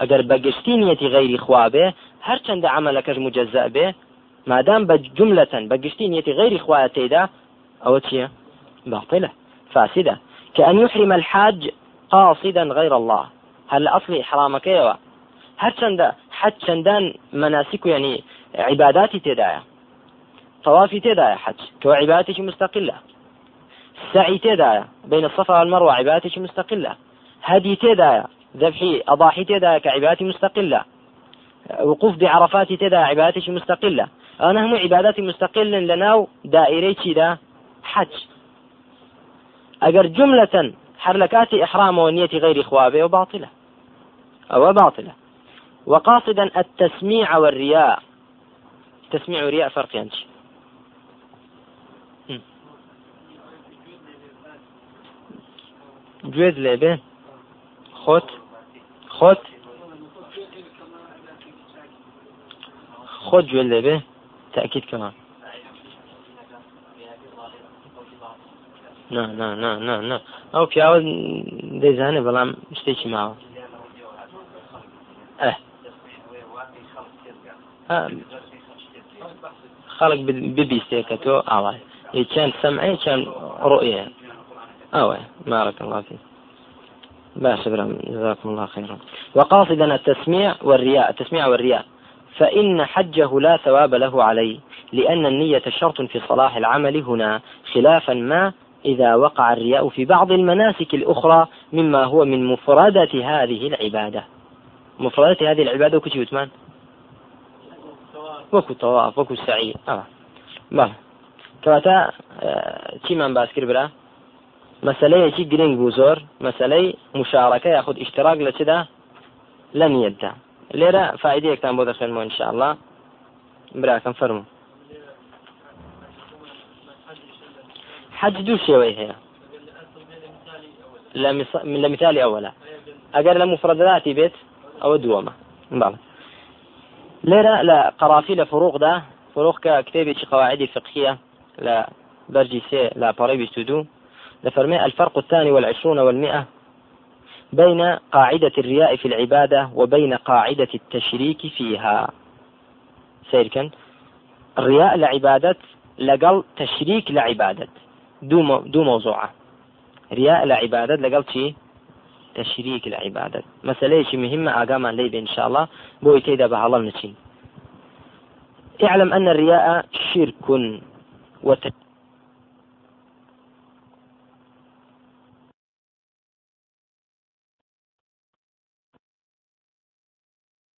ئەگەر 0.00 0.22
بەگشتی 0.30 0.74
نیەتی 0.82 1.08
غیری 1.14 1.38
خوا 1.44 1.64
بێ 1.74 1.86
هەرچەندە 2.28 2.68
عملەکەش 2.76 3.16
مجززە 3.24 3.64
بێ 3.74 3.86
مادام 4.50 4.82
بە 4.88 4.96
جملەتەن 5.16 5.64
بەگشتی 5.70 6.10
نیەتی 6.12 6.36
غیری 6.38 6.58
خوایە 6.64 6.88
تێدا 6.96 7.22
ئەوە 7.84 8.00
چییە؟ 8.06 8.26
باطلة 8.92 9.30
فاسدة 9.74 10.14
كأن 10.56 10.76
يحرم 10.84 11.12
الحاج 11.12 11.60
قاصدا 12.12 12.64
غير 12.78 12.92
الله. 13.00 13.24
هل 13.72 13.88
أصل 13.88 14.12
إحرامك 14.24 14.66
يوا 14.66 14.94
هرچند 15.62 16.00
حج 16.38 16.52
چندان 16.66 17.14
مناسك 17.32 17.86
يعني 17.86 18.24
عباداتي 18.54 19.18
تدايا 19.26 19.62
طوافي 20.64 21.00
تدايا 21.00 21.36
حج 21.44 21.60
كو 21.82 21.90
عبادتك 21.90 22.40
مستقلة 22.40 22.94
سعي 24.12 24.38
تدايا 24.38 24.84
بين 25.10 25.24
الصفا 25.24 25.58
والمروة 25.58 25.92
عبادتك 25.92 26.38
مستقلة 26.38 26.92
هدي 27.42 27.76
تدايا 27.76 28.26
ذبحي 28.56 29.02
أضاحي 29.08 29.44
تدا 29.44 29.78
كعبادة 29.78 30.26
مستقلة. 30.26 30.84
وقوف 31.82 32.16
بعرفات 32.16 32.72
تدا 32.72 32.98
عبادتي 32.98 33.50
مستقلة. 33.50 34.08
أنا 34.40 34.66
هم 34.66 34.74
عبادات 34.74 35.20
مستقلة 35.20 35.78
لنا 35.78 36.26
دائري 36.44 37.14
دا 37.14 37.38
حج. 37.82 38.08
أجر 39.82 40.06
جملة 40.06 40.72
حركات 40.98 41.54
إحرام 41.54 41.98
ونية 41.98 42.32
غير 42.32 42.60
إخوابه 42.60 43.04
وباطلة. 43.04 43.48
أو 44.52 44.72
باطلة. 44.72 45.12
وقاصدا 45.86 46.50
التسميع 46.60 47.36
والرياء. 47.36 48.02
تسميع 49.10 49.44
والرياء 49.44 49.68
فرق 49.68 49.96
ينشي 49.96 50.26
جوز 56.24 56.54
لێبێ 56.58 57.09
خۆت 58.02 58.28
خۆت 59.16 59.42
خۆت 63.26 63.44
گوێ 63.52 63.64
لێبێ 63.72 63.96
تاکیید 64.54 64.84
کەمە 64.90 65.10
نه 69.14 69.22
نه 69.38 69.48
نه 69.62 69.70
نه 69.86 69.94
نه 70.08 70.16
ئەو 70.54 70.64
پیاوە 70.72 70.98
دەیزانێ 71.82 72.20
بەڵام 72.26 72.50
شتێکی 72.78 73.08
ماوە. 73.14 73.34
خەڵک 79.96 80.20
ببیستێ 80.56 81.00
کە 81.08 81.16
تۆ 81.24 81.34
ئاوای. 81.50 81.80
چەند 82.32 82.52
سەمعێ 82.62 82.90
چەند 83.04 83.24
ڕۆیە. 83.70 84.04
ئەوە 84.94 85.16
مارەکە 85.50 85.84
باش 87.36 87.68
برام 87.68 87.98
جزاكم 88.04 88.48
الله 88.48 88.66
خيرا. 88.66 88.98
وقاصدا 89.34 89.94
التسميع 89.94 90.54
والرياء 90.62 91.10
التسميع 91.10 91.46
والرياء. 91.46 91.84
فإن 92.36 92.84
حجه 92.84 93.40
لا 93.40 93.56
ثواب 93.56 93.94
له 93.94 94.24
عليه 94.24 94.58
لأن 94.92 95.26
النية 95.26 95.62
شرط 95.68 96.02
في 96.02 96.20
صلاح 96.28 96.56
العمل 96.56 96.96
هنا 96.96 97.40
خلافا 97.72 98.14
ما 98.14 98.52
إذا 98.84 99.14
وقع 99.14 99.52
الرياء 99.52 99.88
في 99.88 100.04
بعض 100.04 100.32
المناسك 100.32 100.94
الأخرى 100.94 101.46
مما 101.72 102.04
هو 102.04 102.24
من 102.24 102.46
مفردة 102.46 103.10
هذه 103.14 103.66
العبادة. 103.66 104.24
مفردات 104.98 105.42
هذه 105.42 105.62
العبادة 105.62 105.96
وكو 105.96 106.10
يتمان 106.14 106.48
وكو 108.52 108.74
طواف 108.74 109.18
وكو 109.18 109.34
سعي. 109.34 109.74
آه. 109.88 110.02
ما 110.70 110.92
كواتا 111.64 112.10
آه. 112.42 112.98
تيمان 113.08 113.34
باسكر 113.34 113.64
بلا؟ 113.64 113.88
مەسلەیەکی 114.88 115.44
گرنگ 115.52 115.74
بوو 115.80 115.96
زۆر؟ 115.98 116.18
مەسلەی 116.46 116.86
مشارەکە 117.20 117.70
یاخود 117.76 117.96
ئیشتراک 118.02 118.38
لە 118.46 118.52
چدا 118.58 118.78
لە 119.78 119.86
نیەتدا 119.94 120.32
لێرە 120.80 121.04
فائدەیەکتان 121.22 121.72
بۆ 121.76 121.82
دەخێنمەوە 121.90 122.24
انشاءله 122.26 122.70
براکەم 123.80 124.14
فەرمو. 124.20 124.44
حەج 128.20 128.36
دوو 128.46 128.64
شێوەی 128.66 128.94
هەیە. 129.00 129.16
لمثال 131.14 132.18
أولا 132.18 132.52
أجر 133.14 133.38
لمفرداتي 133.38 134.12
بيت 134.14 134.32
أو 134.84 134.96
دوما 134.96 135.32
بله 135.70 135.98
ليرة 137.24 137.62
لا 137.62 137.92
قرافي 137.98 138.34
لفروق 138.34 138.76
ده 138.76 139.02
فروق 139.34 139.60
ككتابة 139.60 140.16
قواعد 140.30 140.64
فقهية 140.64 141.18
لا 141.58 141.90
برجي 142.28 142.62
سي 142.70 142.90
لا 142.96 143.10
بريبي 143.10 143.46
تدو 143.46 143.84
لفرمي 144.44 144.84
الفرق 144.84 145.18
الثاني 145.18 145.50
والعشرون 145.50 145.98
والمئة 145.98 146.46
بين 147.52 147.80
قاعدة 148.12 148.52
الرياء 148.58 148.96
في 148.96 149.08
العبادة 149.08 149.70
وبين 149.74 150.14
قاعدة 150.14 150.68
التشريك 150.74 151.46
فيها. 151.46 152.10
سيركن 153.30 153.70
الرياء 154.58 154.96
لعبادة 154.96 155.56
لقل 155.98 156.44
تشريك 156.56 157.10
لعبادة. 157.10 157.68
دو, 158.22 158.58
دو 158.58 158.82
موضوعة. 158.82 159.30
رياء 160.12 160.44
لعبادة 160.44 160.94
لقل 160.94 161.24
شي؟ 161.32 161.54
تشريك 162.34 162.86
العبادة 162.86 163.42
مسألة 163.64 164.02
شي 164.02 164.16
مهمة 164.16 164.62
أقام 164.62 164.86
لي 164.86 165.18
إن 165.18 165.26
شاء 165.26 165.46
الله. 165.46 165.68
بو 166.02 166.16
يتيدا 166.16 166.46
بها 166.46 166.78
نشين 166.78 167.14
اعلم 168.84 169.12
أن 169.12 169.28
الرياء 169.28 169.86
شرك 170.14 170.50
وت... 171.42 171.72